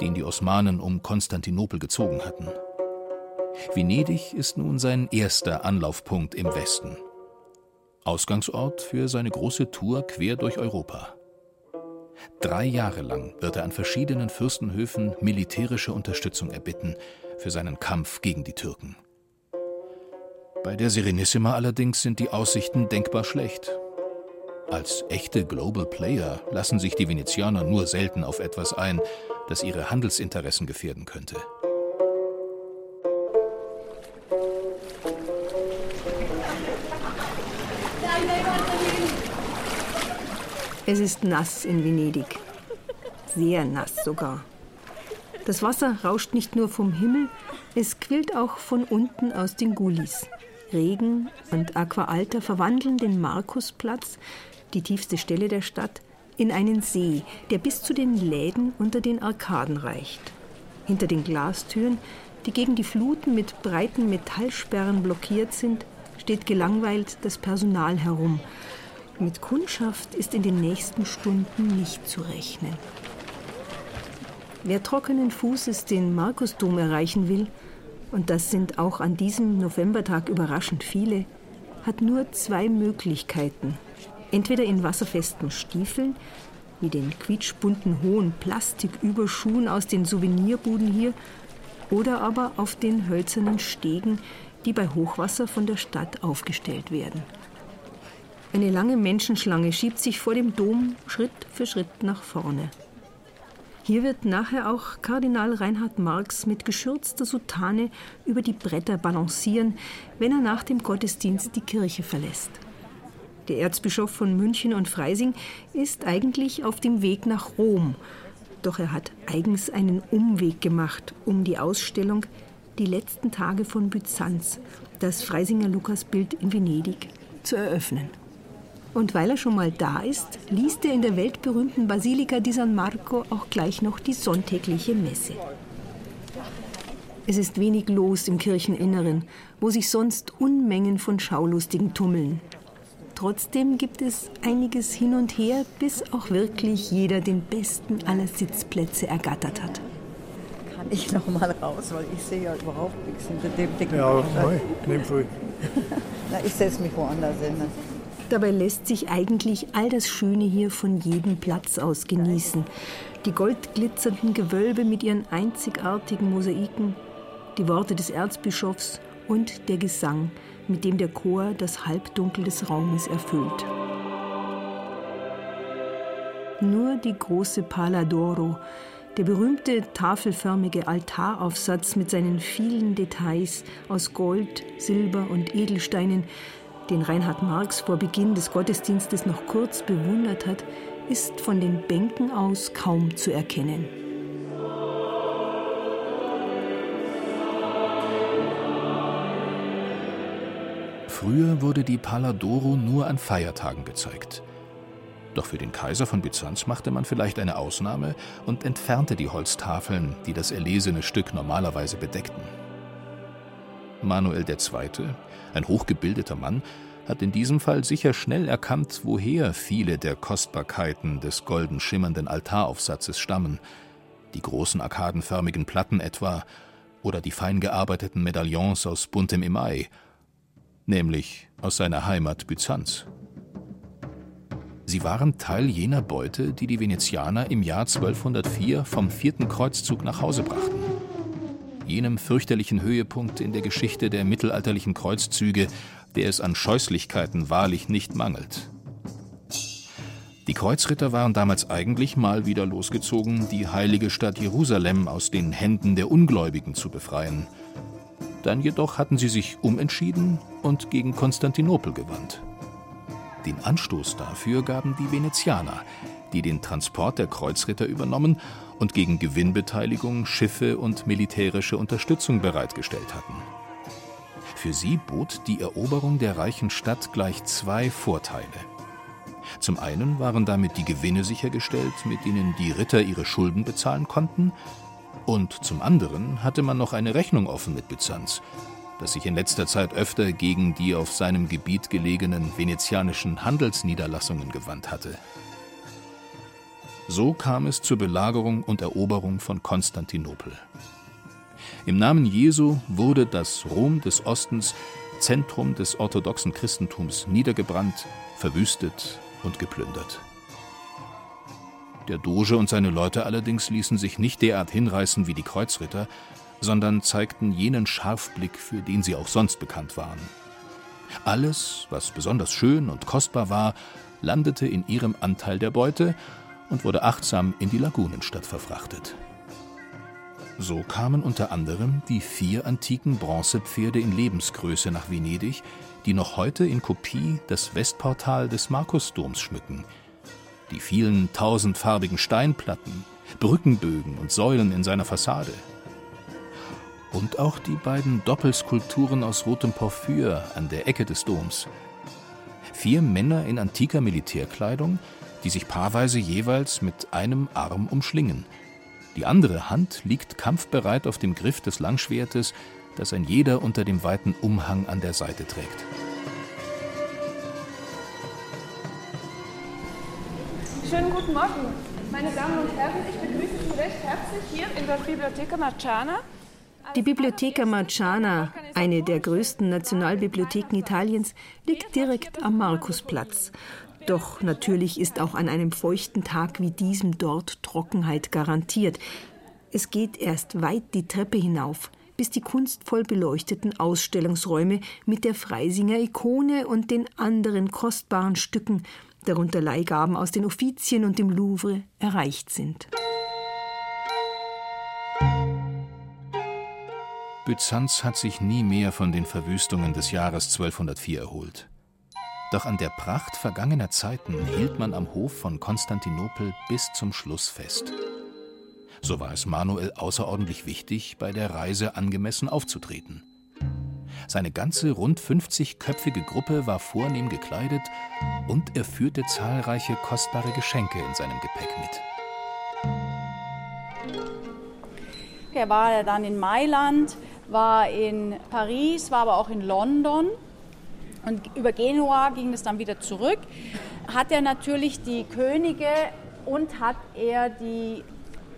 den 0.00 0.14
die 0.14 0.22
Osmanen 0.22 0.78
um 0.78 1.02
Konstantinopel 1.02 1.80
gezogen 1.80 2.24
hatten. 2.24 2.46
Venedig 3.74 4.32
ist 4.32 4.58
nun 4.58 4.78
sein 4.78 5.08
erster 5.10 5.64
Anlaufpunkt 5.64 6.36
im 6.36 6.46
Westen. 6.54 6.96
Ausgangsort 8.04 8.80
für 8.80 9.08
seine 9.08 9.30
große 9.30 9.72
Tour 9.72 10.06
quer 10.06 10.36
durch 10.36 10.56
Europa. 10.58 11.16
Drei 12.40 12.64
Jahre 12.64 13.02
lang 13.02 13.34
wird 13.40 13.56
er 13.56 13.64
an 13.64 13.72
verschiedenen 13.72 14.28
Fürstenhöfen 14.28 15.16
militärische 15.20 15.92
Unterstützung 15.92 16.52
erbitten 16.52 16.94
für 17.38 17.50
seinen 17.50 17.80
Kampf 17.80 18.20
gegen 18.20 18.44
die 18.44 18.54
Türken. 18.54 18.94
Bei 20.64 20.76
der 20.76 20.90
Serenissima 20.90 21.54
allerdings 21.54 22.02
sind 22.02 22.18
die 22.18 22.30
Aussichten 22.30 22.88
denkbar 22.88 23.24
schlecht. 23.24 23.70
Als 24.70 25.04
echte 25.08 25.46
Global 25.46 25.86
Player 25.86 26.40
lassen 26.50 26.78
sich 26.78 26.94
die 26.94 27.08
Venezianer 27.08 27.64
nur 27.64 27.86
selten 27.86 28.24
auf 28.24 28.38
etwas 28.38 28.72
ein, 28.72 29.00
das 29.48 29.62
ihre 29.62 29.90
Handelsinteressen 29.90 30.66
gefährden 30.66 31.04
könnte. 31.04 31.36
Es 40.86 40.98
ist 41.00 41.22
nass 41.22 41.64
in 41.64 41.84
Venedig. 41.84 42.38
Sehr 43.34 43.64
nass 43.64 44.04
sogar. 44.04 44.44
Das 45.46 45.62
Wasser 45.62 45.98
rauscht 46.04 46.34
nicht 46.34 46.56
nur 46.56 46.68
vom 46.68 46.92
Himmel, 46.92 47.28
es 47.74 48.00
quillt 48.00 48.34
auch 48.36 48.58
von 48.58 48.84
unten 48.84 49.32
aus 49.32 49.56
den 49.56 49.74
Gullis. 49.74 50.26
Regen 50.72 51.28
und 51.50 51.76
Aqua 51.76 52.04
Alta 52.04 52.40
verwandeln 52.40 52.98
den 52.98 53.20
Markusplatz, 53.20 54.18
die 54.74 54.82
tiefste 54.82 55.16
Stelle 55.16 55.48
der 55.48 55.62
Stadt, 55.62 56.02
in 56.36 56.52
einen 56.52 56.82
See, 56.82 57.22
der 57.50 57.58
bis 57.58 57.82
zu 57.82 57.94
den 57.94 58.16
Läden 58.16 58.72
unter 58.78 59.00
den 59.00 59.22
Arkaden 59.22 59.76
reicht. 59.76 60.20
Hinter 60.86 61.06
den 61.06 61.24
Glastüren, 61.24 61.98
die 62.46 62.52
gegen 62.52 62.76
die 62.76 62.84
Fluten 62.84 63.34
mit 63.34 63.60
breiten 63.62 64.08
Metallsperren 64.08 65.02
blockiert 65.02 65.52
sind, 65.52 65.84
steht 66.18 66.46
gelangweilt 66.46 67.18
das 67.22 67.38
Personal 67.38 67.98
herum. 67.98 68.40
Mit 69.18 69.40
Kundschaft 69.40 70.14
ist 70.14 70.34
in 70.34 70.42
den 70.42 70.60
nächsten 70.60 71.04
Stunden 71.04 71.66
nicht 71.78 72.06
zu 72.08 72.20
rechnen. 72.20 72.74
Wer 74.62 74.82
trockenen 74.82 75.30
Fußes 75.30 75.86
den 75.86 76.14
Markusdom 76.14 76.78
erreichen 76.78 77.28
will, 77.28 77.48
und 78.12 78.30
das 78.30 78.50
sind 78.50 78.78
auch 78.78 79.00
an 79.00 79.16
diesem 79.16 79.58
Novembertag 79.58 80.28
überraschend 80.28 80.84
viele, 80.84 81.24
hat 81.84 82.00
nur 82.00 82.30
zwei 82.32 82.68
Möglichkeiten. 82.68 83.78
Entweder 84.30 84.64
in 84.64 84.82
wasserfesten 84.82 85.50
Stiefeln, 85.50 86.16
wie 86.80 86.88
den 86.88 87.18
quietschbunten 87.18 88.02
hohen 88.02 88.32
Plastiküberschuhen 88.40 89.68
aus 89.68 89.86
den 89.86 90.04
Souvenirbuden 90.04 90.92
hier, 90.92 91.12
oder 91.90 92.20
aber 92.20 92.52
auf 92.56 92.76
den 92.76 93.08
hölzernen 93.08 93.58
Stegen, 93.58 94.18
die 94.64 94.72
bei 94.72 94.88
Hochwasser 94.88 95.48
von 95.48 95.66
der 95.66 95.76
Stadt 95.76 96.22
aufgestellt 96.22 96.90
werden. 96.90 97.22
Eine 98.52 98.70
lange 98.70 98.96
Menschenschlange 98.96 99.72
schiebt 99.72 99.98
sich 99.98 100.18
vor 100.20 100.34
dem 100.34 100.56
Dom 100.56 100.96
Schritt 101.06 101.30
für 101.52 101.66
Schritt 101.66 102.02
nach 102.02 102.22
vorne. 102.22 102.70
Hier 103.88 104.02
wird 104.02 104.26
nachher 104.26 104.70
auch 104.70 105.00
Kardinal 105.00 105.54
Reinhard 105.54 105.98
Marx 105.98 106.44
mit 106.44 106.66
geschürzter 106.66 107.24
Soutane 107.24 107.90
über 108.26 108.42
die 108.42 108.52
Bretter 108.52 108.98
balancieren, 108.98 109.78
wenn 110.18 110.30
er 110.30 110.42
nach 110.42 110.62
dem 110.62 110.82
Gottesdienst 110.82 111.56
die 111.56 111.62
Kirche 111.62 112.02
verlässt. 112.02 112.50
Der 113.48 113.60
Erzbischof 113.60 114.10
von 114.10 114.36
München 114.36 114.74
und 114.74 114.88
Freising 114.88 115.32
ist 115.72 116.06
eigentlich 116.06 116.66
auf 116.66 116.80
dem 116.80 117.00
Weg 117.00 117.24
nach 117.24 117.56
Rom. 117.56 117.94
Doch 118.60 118.78
er 118.78 118.92
hat 118.92 119.10
eigens 119.26 119.70
einen 119.70 120.02
Umweg 120.10 120.60
gemacht, 120.60 121.14
um 121.24 121.42
die 121.42 121.56
Ausstellung 121.56 122.26
Die 122.78 122.84
letzten 122.84 123.30
Tage 123.30 123.64
von 123.64 123.88
Byzanz, 123.88 124.60
das 124.98 125.22
Freisinger 125.22 125.68
Lukasbild 125.68 126.34
in 126.34 126.52
Venedig, 126.52 127.08
zu 127.42 127.56
eröffnen. 127.56 128.10
Und 128.94 129.14
weil 129.14 129.30
er 129.30 129.36
schon 129.36 129.54
mal 129.54 129.70
da 129.70 130.00
ist, 130.00 130.38
liest 130.50 130.84
er 130.84 130.92
in 130.92 131.02
der 131.02 131.16
weltberühmten 131.16 131.86
Basilika 131.86 132.40
di 132.40 132.52
San 132.52 132.74
Marco 132.74 133.24
auch 133.30 133.48
gleich 133.50 133.82
noch 133.82 134.00
die 134.00 134.14
sonntägliche 134.14 134.94
Messe. 134.94 135.34
Es 137.26 137.36
ist 137.36 137.60
wenig 137.60 137.90
los 137.90 138.26
im 138.26 138.38
Kircheninneren, 138.38 139.24
wo 139.60 139.68
sich 139.68 139.90
sonst 139.90 140.32
Unmengen 140.40 140.98
von 140.98 141.20
Schaulustigen 141.20 141.92
tummeln. 141.92 142.40
Trotzdem 143.14 143.76
gibt 143.76 144.00
es 144.00 144.30
einiges 144.42 144.94
hin 144.94 145.12
und 145.12 145.36
her, 145.36 145.66
bis 145.78 146.04
auch 146.12 146.30
wirklich 146.30 146.90
jeder 146.90 147.20
den 147.20 147.42
besten 147.42 147.98
aller 148.06 148.28
Sitzplätze 148.28 149.08
ergattert 149.08 149.62
hat. 149.62 149.80
Kann 150.74 150.86
ich 150.88 151.12
noch 151.12 151.26
mal 151.26 151.50
raus, 151.60 151.92
weil 151.92 152.06
ich 152.16 152.22
sehe 152.22 152.44
ja 152.44 152.54
überhaupt 152.54 153.06
nichts 153.06 153.26
hinter 153.26 153.48
dem 153.48 153.76
dicken 153.76 153.96
Ja, 153.96 154.24
nein, 154.34 154.60
nimm 154.86 155.04
früh. 155.04 155.24
Na, 156.30 156.38
ich 156.44 156.54
setze 156.54 156.80
mich 156.80 156.96
woanders 156.96 157.36
hin. 157.40 157.56
Dabei 158.30 158.50
lässt 158.50 158.86
sich 158.86 159.08
eigentlich 159.08 159.68
all 159.72 159.88
das 159.88 160.06
Schöne 160.06 160.44
hier 160.44 160.70
von 160.70 161.00
jedem 161.00 161.38
Platz 161.38 161.78
aus 161.78 162.06
genießen. 162.06 162.64
Die 163.24 163.32
goldglitzernden 163.32 164.34
Gewölbe 164.34 164.84
mit 164.84 165.02
ihren 165.02 165.26
einzigartigen 165.30 166.30
Mosaiken, 166.30 166.94
die 167.56 167.66
Worte 167.68 167.94
des 167.94 168.10
Erzbischofs 168.10 169.00
und 169.28 169.68
der 169.68 169.78
Gesang, 169.78 170.30
mit 170.68 170.84
dem 170.84 170.98
der 170.98 171.08
Chor 171.08 171.54
das 171.56 171.86
Halbdunkel 171.86 172.44
des 172.44 172.68
Raumes 172.68 173.06
erfüllt. 173.06 173.64
Nur 176.60 176.96
die 176.96 177.14
große 177.18 177.62
Pala 177.62 178.02
d'Oro, 178.02 178.56
der 179.16 179.24
berühmte 179.24 179.82
tafelförmige 179.94 180.86
Altaraufsatz 180.86 181.96
mit 181.96 182.10
seinen 182.10 182.40
vielen 182.40 182.94
Details 182.94 183.64
aus 183.88 184.12
Gold, 184.12 184.64
Silber 184.76 185.26
und 185.30 185.54
Edelsteinen, 185.54 186.24
den 186.90 187.02
Reinhard 187.02 187.42
Marx 187.42 187.80
vor 187.80 187.96
Beginn 187.96 188.34
des 188.34 188.50
Gottesdienstes 188.50 189.26
noch 189.26 189.46
kurz 189.46 189.82
bewundert 189.82 190.46
hat, 190.46 190.64
ist 191.08 191.40
von 191.40 191.60
den 191.60 191.86
Bänken 191.86 192.30
aus 192.30 192.72
kaum 192.74 193.16
zu 193.16 193.32
erkennen. 193.32 193.88
Früher 201.08 201.60
wurde 201.60 201.82
die 201.82 201.98
Paladoro 201.98 202.76
nur 202.76 203.06
an 203.06 203.18
Feiertagen 203.18 203.84
gezeigt. 203.84 204.42
Doch 205.34 205.46
für 205.46 205.58
den 205.58 205.72
Kaiser 205.72 206.06
von 206.06 206.22
Byzanz 206.22 206.66
machte 206.66 206.90
man 206.90 207.04
vielleicht 207.04 207.38
eine 207.38 207.56
Ausnahme 207.56 208.14
und 208.46 208.64
entfernte 208.64 209.16
die 209.16 209.28
Holztafeln, 209.28 210.16
die 210.26 210.32
das 210.32 210.52
erlesene 210.52 211.02
Stück 211.02 211.34
normalerweise 211.34 211.96
bedeckten. 211.96 212.67
Manuel 214.02 214.44
II., 214.48 215.08
ein 215.54 215.68
hochgebildeter 215.68 216.36
Mann, 216.36 216.62
hat 217.08 217.22
in 217.22 217.32
diesem 217.32 217.58
Fall 217.58 217.84
sicher 217.84 218.12
schnell 218.12 218.48
erkannt, 218.48 219.00
woher 219.04 219.54
viele 219.54 219.98
der 219.98 220.14
Kostbarkeiten 220.14 221.20
des 221.20 221.44
golden 221.44 221.80
schimmernden 221.80 222.28
Altaraufsatzes 222.28 223.18
stammen, 223.18 223.60
die 224.34 224.42
großen 224.42 224.80
arkadenförmigen 224.80 225.64
Platten 225.64 226.00
etwa 226.00 226.44
oder 227.02 227.20
die 227.20 227.30
fein 227.30 227.60
gearbeiteten 227.60 228.22
Medaillons 228.22 228.86
aus 228.86 229.06
buntem 229.06 229.42
Email– 229.42 229.86
nämlich 230.88 231.48
aus 231.60 231.76
seiner 231.76 232.06
Heimat 232.06 232.46
Byzanz. 232.46 233.06
Sie 234.86 235.04
waren 235.04 235.36
Teil 235.36 235.66
jener 235.66 236.00
Beute, 236.00 236.54
die 236.54 236.66
die 236.66 236.80
Venezianer 236.80 237.50
im 237.50 237.62
Jahr 237.62 237.80
1204 237.80 238.86
vom 238.86 239.10
vierten 239.10 239.46
Kreuzzug 239.48 240.02
nach 240.02 240.22
Hause 240.22 240.42
brachten. 240.42 240.87
Jenem 241.88 242.18
fürchterlichen 242.18 242.82
Höhepunkt 242.82 243.40
in 243.40 243.52
der 243.52 243.62
Geschichte 243.62 244.10
der 244.10 244.24
mittelalterlichen 244.24 244.94
Kreuzzüge, 244.94 245.66
der 246.14 246.28
es 246.28 246.40
an 246.40 246.54
Scheußlichkeiten 246.54 247.50
wahrlich 247.50 247.88
nicht 247.88 248.14
mangelt. 248.14 248.70
Die 250.46 250.54
Kreuzritter 250.54 251.12
waren 251.12 251.34
damals 251.34 251.68
eigentlich 251.68 252.16
mal 252.16 252.46
wieder 252.46 252.64
losgezogen, 252.64 253.48
die 253.50 253.66
heilige 253.66 254.10
Stadt 254.10 254.38
Jerusalem 254.38 255.08
aus 255.08 255.30
den 255.30 255.52
Händen 255.52 255.96
der 255.96 256.10
Ungläubigen 256.10 256.74
zu 256.74 256.90
befreien– 256.90 257.46
dann 258.42 258.60
jedoch 258.60 258.98
hatten 258.98 259.18
sie 259.18 259.28
sich 259.28 259.58
umentschieden 259.62 260.38
und 260.62 260.90
gegen 260.90 261.14
Konstantinopel 261.14 261.92
gewandt. 261.92 262.40
Den 263.46 263.58
Anstoß 263.62 264.16
dafür 264.16 264.62
gaben 264.62 264.96
die 264.98 265.10
Venezianer, 265.10 265.82
die 266.32 266.42
den 266.42 266.60
Transport 266.62 267.18
der 267.18 267.26
Kreuzritter 267.26 267.86
übernommen 267.86 268.40
und 268.78 268.94
gegen 268.94 269.18
Gewinnbeteiligung 269.18 270.26
Schiffe 270.26 270.78
und 270.78 271.06
militärische 271.06 271.76
Unterstützung 271.76 272.40
bereitgestellt 272.40 273.14
hatten. 273.14 273.34
Für 274.54 274.72
sie 274.72 274.98
bot 274.98 275.42
die 275.46 275.60
Eroberung 275.60 276.18
der 276.18 276.36
reichen 276.36 276.70
Stadt 276.70 277.12
gleich 277.12 277.44
zwei 277.44 277.90
Vorteile. 277.90 278.46
Zum 279.60 279.78
einen 279.78 280.18
waren 280.18 280.44
damit 280.44 280.76
die 280.76 280.84
Gewinne 280.84 281.24
sichergestellt, 281.24 281.94
mit 282.04 282.24
denen 282.24 282.54
die 282.58 282.70
Ritter 282.70 283.00
ihre 283.00 283.24
Schulden 283.24 283.64
bezahlen 283.64 284.06
konnten, 284.06 284.52
und 285.26 285.52
zum 285.64 285.82
anderen 285.82 286.42
hatte 286.42 286.62
man 286.62 286.78
noch 286.78 286.92
eine 286.92 287.14
Rechnung 287.14 287.46
offen 287.46 287.74
mit 287.74 287.88
Byzanz, 287.88 288.40
das 288.98 289.12
sich 289.12 289.26
in 289.26 289.34
letzter 289.34 289.66
Zeit 289.66 289.92
öfter 289.92 290.32
gegen 290.32 290.74
die 290.74 290.94
auf 290.94 291.12
seinem 291.12 291.48
Gebiet 291.48 291.90
gelegenen 291.90 292.52
venezianischen 292.56 293.44
Handelsniederlassungen 293.44 294.50
gewandt 294.50 294.90
hatte. 294.90 295.18
So 297.10 297.32
kam 297.32 297.66
es 297.66 297.80
zur 297.80 297.96
Belagerung 297.96 298.62
und 298.62 298.82
Eroberung 298.82 299.40
von 299.40 299.62
Konstantinopel. 299.62 300.52
Im 301.86 301.96
Namen 301.96 302.26
Jesu 302.26 302.76
wurde 302.86 303.24
das 303.24 303.64
Rom 303.70 304.02
des 304.02 304.26
Ostens, 304.26 304.74
Zentrum 305.18 305.74
des 305.74 305.98
orthodoxen 305.98 306.52
Christentums, 306.52 307.26
niedergebrannt, 307.26 308.06
verwüstet 308.36 309.18
und 309.42 309.58
geplündert. 309.58 310.20
Der 312.08 312.18
Doge 312.18 312.58
und 312.58 312.68
seine 312.68 312.90
Leute 312.90 313.24
allerdings 313.24 313.70
ließen 313.70 313.96
sich 313.96 314.18
nicht 314.18 314.42
derart 314.42 314.70
hinreißen 314.70 315.26
wie 315.26 315.34
die 315.34 315.42
Kreuzritter, 315.42 316.08
sondern 316.60 317.00
zeigten 317.00 317.52
jenen 317.52 317.86
Scharfblick, 317.86 318.58
für 318.58 318.82
den 318.82 319.02
sie 319.02 319.14
auch 319.14 319.28
sonst 319.28 319.60
bekannt 319.60 319.96
waren. 319.96 320.18
Alles, 321.24 321.86
was 321.88 322.10
besonders 322.10 322.52
schön 322.52 322.90
und 322.90 323.06
kostbar 323.06 323.48
war, 323.48 323.74
landete 324.20 324.66
in 324.66 324.86
ihrem 324.88 325.14
Anteil 325.20 325.58
der 325.58 325.70
Beute 325.70 326.14
und 326.70 326.84
wurde 326.84 327.02
achtsam 327.02 327.54
in 327.58 327.70
die 327.70 327.78
Lagunenstadt 327.78 328.46
verfrachtet. 328.46 329.14
So 330.58 330.82
kamen 330.82 331.22
unter 331.22 331.52
anderem 331.52 332.02
die 332.08 332.20
vier 332.20 332.66
antiken 332.66 333.16
Bronzepferde 333.18 334.00
in 334.00 334.16
Lebensgröße 334.16 334.90
nach 334.90 335.08
Venedig, 335.08 335.62
die 336.06 336.14
noch 336.14 336.36
heute 336.36 336.66
in 336.66 336.82
Kopie 336.82 337.38
das 337.46 337.74
Westportal 337.74 338.48
des 338.48 338.70
Markusdoms 338.70 339.40
schmücken– 339.40 339.84
die 340.70 340.80
vielen 340.80 341.32
tausendfarbigen 341.32 342.18
Steinplatten, 342.18 343.04
Brückenbögen 343.40 344.18
und 344.18 344.30
Säulen 344.32 344.72
in 344.72 344.84
seiner 344.84 345.04
Fassade. 345.04 345.52
Und 347.12 347.38
auch 347.38 347.58
die 347.58 347.76
beiden 347.76 348.22
Doppelskulpturen 348.24 349.24
aus 349.24 349.46
rotem 349.46 349.72
Porphyr 349.72 350.44
an 350.54 350.68
der 350.68 350.86
Ecke 350.86 351.04
des 351.04 351.24
Doms. 351.24 351.66
Vier 352.74 353.00
Männer 353.00 353.46
in 353.46 353.58
antiker 353.58 354.00
Militärkleidung, 354.00 354.98
die 355.44 355.50
sich 355.50 355.68
paarweise 355.68 356.18
jeweils 356.18 356.82
mit 356.82 357.12
einem 357.12 357.48
Arm 357.54 357.88
umschlingen. 357.90 358.44
Die 359.16 359.26
andere 359.26 359.70
Hand 359.70 360.02
liegt 360.04 360.38
kampfbereit 360.38 361.06
auf 361.06 361.18
dem 361.18 361.34
Griff 361.34 361.60
des 361.60 361.80
Langschwertes, 361.80 362.54
das 362.96 363.12
ein 363.12 363.24
jeder 363.24 363.62
unter 363.62 363.84
dem 363.84 364.02
weiten 364.02 364.34
Umhang 364.40 364.86
an 364.86 365.00
der 365.00 365.12
Seite 365.12 365.46
trägt. 365.46 365.84
Schönen 370.88 371.10
guten 371.10 371.32
Morgen, 371.34 371.74
meine 372.10 372.30
Damen 372.30 372.58
und 372.60 372.76
Herren. 372.76 373.02
Ich 373.10 373.16
begrüße 373.16 373.64
Sie 373.64 373.78
recht 373.78 374.02
herzlich 374.02 374.42
hier 374.52 374.66
in 374.78 374.86
der 374.86 374.96
Bibliotheca 374.96 375.56
Marciana. 375.56 376.20
Die 376.96 377.02
Bibliotheca 377.02 377.66
Marciana, 377.66 378.52
eine 378.74 379.02
der 379.02 379.20
größten 379.20 379.68
Nationalbibliotheken 379.68 380.76
Italiens, 380.76 381.34
liegt 381.66 381.94
direkt 381.94 382.42
am 382.42 382.56
Markusplatz. 382.56 383.52
Doch 384.08 384.40
natürlich 384.40 384.98
ist 384.98 385.20
auch 385.20 385.34
an 385.34 385.50
einem 385.50 385.70
feuchten 385.70 386.24
Tag 386.24 386.60
wie 386.60 386.70
diesem 386.70 387.18
dort 387.18 387.62
Trockenheit 387.62 388.32
garantiert. 388.32 388.98
Es 389.70 389.90
geht 389.90 390.16
erst 390.16 390.62
weit 390.62 390.94
die 390.94 391.06
Treppe 391.06 391.36
hinauf, 391.36 391.90
bis 392.16 392.30
die 392.30 392.40
kunstvoll 392.40 393.02
beleuchteten 393.02 393.78
Ausstellungsräume 393.78 394.80
mit 395.04 395.24
der 395.24 395.34
Freisinger 395.34 395.98
Ikone 395.98 396.66
und 396.66 396.90
den 396.90 397.04
anderen 397.18 397.70
kostbaren 397.70 398.34
Stücken 398.34 398.84
darunter 399.26 399.60
Leihgaben 399.60 400.16
aus 400.16 400.30
den 400.30 400.46
Offizien 400.46 401.04
und 401.04 401.18
dem 401.18 401.28
Louvre, 401.28 401.82
erreicht 401.98 402.48
sind. 402.48 402.88
Byzanz 407.44 408.04
hat 408.04 408.16
sich 408.16 408.40
nie 408.40 408.62
mehr 408.62 408.90
von 408.90 409.12
den 409.12 409.26
Verwüstungen 409.26 409.92
des 409.92 410.12
Jahres 410.12 410.46
1204 410.46 411.20
erholt. 411.20 411.68
Doch 412.50 412.64
an 412.64 412.78
der 412.78 412.88
Pracht 412.88 413.36
vergangener 413.36 413.90
Zeiten 413.90 414.34
hielt 414.46 414.78
man 414.78 414.94
am 414.94 415.12
Hof 415.12 415.38
von 415.38 415.60
Konstantinopel 415.60 416.54
bis 416.68 416.90
zum 416.94 417.12
Schluss 417.12 417.48
fest. 417.48 417.92
So 419.02 419.20
war 419.20 419.32
es 419.32 419.44
Manuel 419.44 419.92
außerordentlich 419.92 420.64
wichtig, 420.64 421.18
bei 421.18 421.30
der 421.32 421.50
Reise 421.50 421.94
angemessen 421.94 422.48
aufzutreten. 422.48 423.22
Seine 424.26 424.50
ganze 424.50 424.92
rund 424.92 425.20
50-köpfige 425.20 426.24
Gruppe 426.24 426.66
war 426.66 426.78
vornehm 426.78 427.28
gekleidet 427.28 427.82
und 428.48 428.76
er 428.76 428.84
führte 428.84 429.22
zahlreiche 429.26 429.96
kostbare 430.02 430.50
Geschenke 430.52 430.98
in 430.98 431.14
seinem 431.14 431.38
Gepäck 431.40 431.68
mit. 431.78 432.00
Er 435.52 435.68
war 435.68 436.02
dann 436.02 436.24
in 436.24 436.38
Mailand, 436.38 437.16
war 437.48 437.90
in 437.90 438.36
Paris, 438.50 439.10
war 439.10 439.20
aber 439.20 439.36
auch 439.36 439.50
in 439.50 439.60
London. 439.60 440.28
Und 441.28 441.50
über 441.54 441.72
Genua 441.72 442.30
ging 442.30 442.52
es 442.54 442.62
dann 442.62 442.78
wieder 442.78 443.00
zurück. 443.00 443.38
Hat 444.12 444.32
er 444.32 444.40
natürlich 444.40 445.02
die 445.02 445.24
Könige 445.24 445.86
und 446.46 446.80
hat 446.80 446.96
er 447.14 447.50
die 447.50 448.02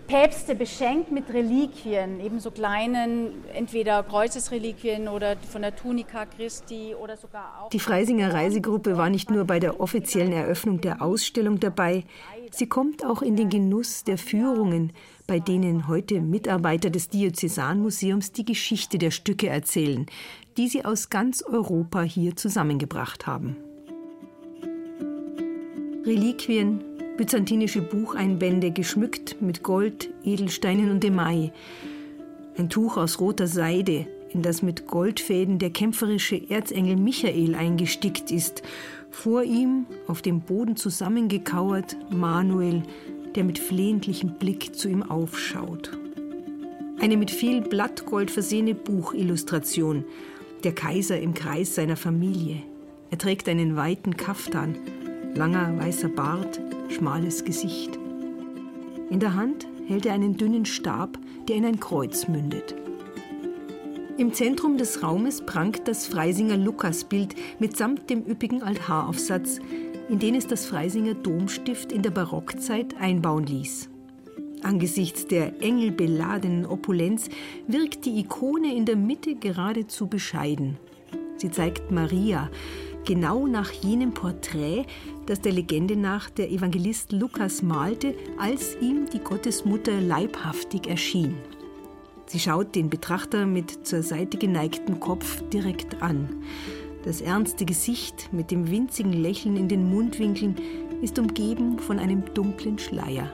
Päpste 0.07 0.57
beschenkt 0.57 1.13
mit 1.13 1.33
Reliquien, 1.33 2.19
eben 2.19 2.41
so 2.41 2.51
kleinen, 2.51 3.45
entweder 3.55 4.03
Kreuzesreliquien 4.03 5.07
oder 5.07 5.37
von 5.37 5.63
der 5.63 5.77
Tunika 5.77 6.27
Christi 6.27 6.97
oder 7.01 7.17
sogar 7.17 7.63
auch. 7.63 7.71
Die 7.71 7.79
Freisinger 7.79 8.35
Reisegruppe 8.35 8.97
war 8.97 9.09
nicht 9.09 9.31
nur 9.31 9.45
bei 9.45 9.61
der 9.61 9.79
offiziellen 9.81 10.33
Eröffnung 10.33 10.81
der 10.81 11.01
Ausstellung 11.01 11.61
dabei, 11.61 12.03
sie 12.51 12.67
kommt 12.67 13.05
auch 13.05 13.23
in 13.23 13.37
den 13.37 13.51
Genuss 13.51 14.03
der 14.03 14.19
Führungen, 14.19 14.93
bei 15.29 15.39
denen 15.39 15.87
heute 15.87 16.21
Mitarbeiter 16.21 16.91
des 16.91 17.09
Diözesanmuseums 17.09 18.33
die 18.33 18.45
Geschichte 18.45 18.99
der 18.99 19.13
Stücke 19.13 19.49
erzählen, 19.49 20.07
die 20.61 20.69
sie 20.69 20.85
aus 20.85 21.09
ganz 21.09 21.41
Europa 21.41 22.03
hier 22.03 22.37
zusammengebracht 22.37 23.27
haben. 23.27 23.57
Reliquien, 26.05 26.85
byzantinische 27.17 27.81
Bucheinbände 27.81 28.71
geschmückt 28.71 29.41
mit 29.41 29.63
Gold, 29.63 30.11
Edelsteinen 30.23 30.91
und 30.91 31.03
Email. 31.03 31.51
Ein 32.59 32.69
Tuch 32.69 32.99
aus 32.99 33.21
roter 33.21 33.47
Seide, 33.47 34.07
in 34.29 34.43
das 34.43 34.61
mit 34.61 34.87
Goldfäden 34.87 35.59
der 35.59 35.71
kämpferische 35.71 36.51
Erzengel 36.51 36.97
Michael 36.97 37.55
eingestickt 37.55 38.31
ist. 38.31 38.63
Vor 39.11 39.43
ihm, 39.43 39.87
auf 40.09 40.21
dem 40.21 40.43
Boden 40.43 40.77
zusammengekauert, 40.77 41.97
Manuel, 42.11 42.83
der 43.35 43.45
mit 43.45 43.59
flehentlichem 43.59 44.35
Blick 44.35 44.75
zu 44.75 44.91
ihm 44.91 45.03
aufschaut. 45.03 45.99
Eine 47.01 47.17
mit 47.17 47.31
viel 47.31 47.63
Blattgold 47.63 48.31
versehene 48.31 48.75
Buchillustration. 48.75 50.05
Der 50.63 50.75
Kaiser 50.75 51.19
im 51.19 51.33
Kreis 51.33 51.75
seiner 51.75 51.97
Familie. 51.97 52.63
Er 53.11 53.17
trägt 53.17 53.49
einen 53.49 53.77
weiten 53.77 54.19
Kaftan, 54.19 54.77
langer 55.35 55.79
weißer 55.79 56.11
Bart, 56.11 56.61
schmales 56.91 57.45
Gesicht. 57.47 57.99
In 59.09 59.21
der 59.21 59.35
Hand 59.35 59.67
hält 59.89 60.05
er 60.05 60.13
einen 60.13 60.37
dünnen 60.37 60.67
Stab, 60.67 61.19
der 61.49 61.57
in 61.57 61.65
ein 61.65 61.81
Kreuz 61.81 62.29
mündet. 62.29 62.75
Im 64.19 64.35
Zentrum 64.35 64.77
des 64.77 65.03
Raumes 65.03 65.41
prangt 65.47 65.89
das 65.89 66.07
Freisinger 66.07 66.59
Lukasbild 66.59 67.35
mitsamt 67.59 68.11
dem 68.11 68.27
üppigen 68.27 68.63
Altaraufsatz, 68.63 69.61
in 70.11 70.19
den 70.19 70.35
es 70.35 70.47
das 70.47 70.67
Freisinger 70.67 71.15
Domstift 71.15 71.91
in 71.91 72.03
der 72.03 72.11
Barockzeit 72.11 72.95
einbauen 73.01 73.47
ließ. 73.47 73.89
Angesichts 74.63 75.27
der 75.27 75.63
engelbeladenen 75.63 76.67
Opulenz 76.67 77.29
wirkt 77.67 78.05
die 78.05 78.19
Ikone 78.21 78.75
in 78.75 78.85
der 78.85 78.97
Mitte 78.97 79.35
geradezu 79.35 80.07
bescheiden. 80.07 80.77
Sie 81.37 81.51
zeigt 81.51 81.91
Maria, 81.91 82.51
genau 83.07 83.47
nach 83.47 83.73
jenem 83.73 84.13
Porträt, 84.13 84.85
das 85.27 85.41
der 85.41 85.53
Legende 85.53 85.97
nach 85.97 86.29
der 86.29 86.51
Evangelist 86.51 87.13
Lukas 87.13 87.63
malte, 87.63 88.15
als 88.39 88.77
ihm 88.81 89.09
die 89.11 89.21
Gottesmutter 89.21 90.01
leibhaftig 90.01 90.87
erschien. 90.87 91.37
Sie 92.27 92.39
schaut 92.39 92.77
den 92.77 92.91
Betrachter 92.91 93.47
mit 93.47 93.87
zur 93.87 94.03
Seite 94.03 94.37
geneigtem 94.37 95.01
Kopf 95.01 95.43
direkt 95.49 96.03
an. 96.03 96.29
Das 97.03 97.23
ernste 97.23 97.65
Gesicht 97.65 98.29
mit 98.33 98.51
dem 98.51 98.71
winzigen 98.71 99.15
Lächeln 99.15 99.57
in 99.57 99.69
den 99.69 99.89
Mundwinkeln 99.89 100.55
ist 101.01 101.19
umgeben 101.19 101.79
von 101.79 101.99
einem 101.99 102.23
dunklen 102.35 102.79
Schleier. 102.79 103.33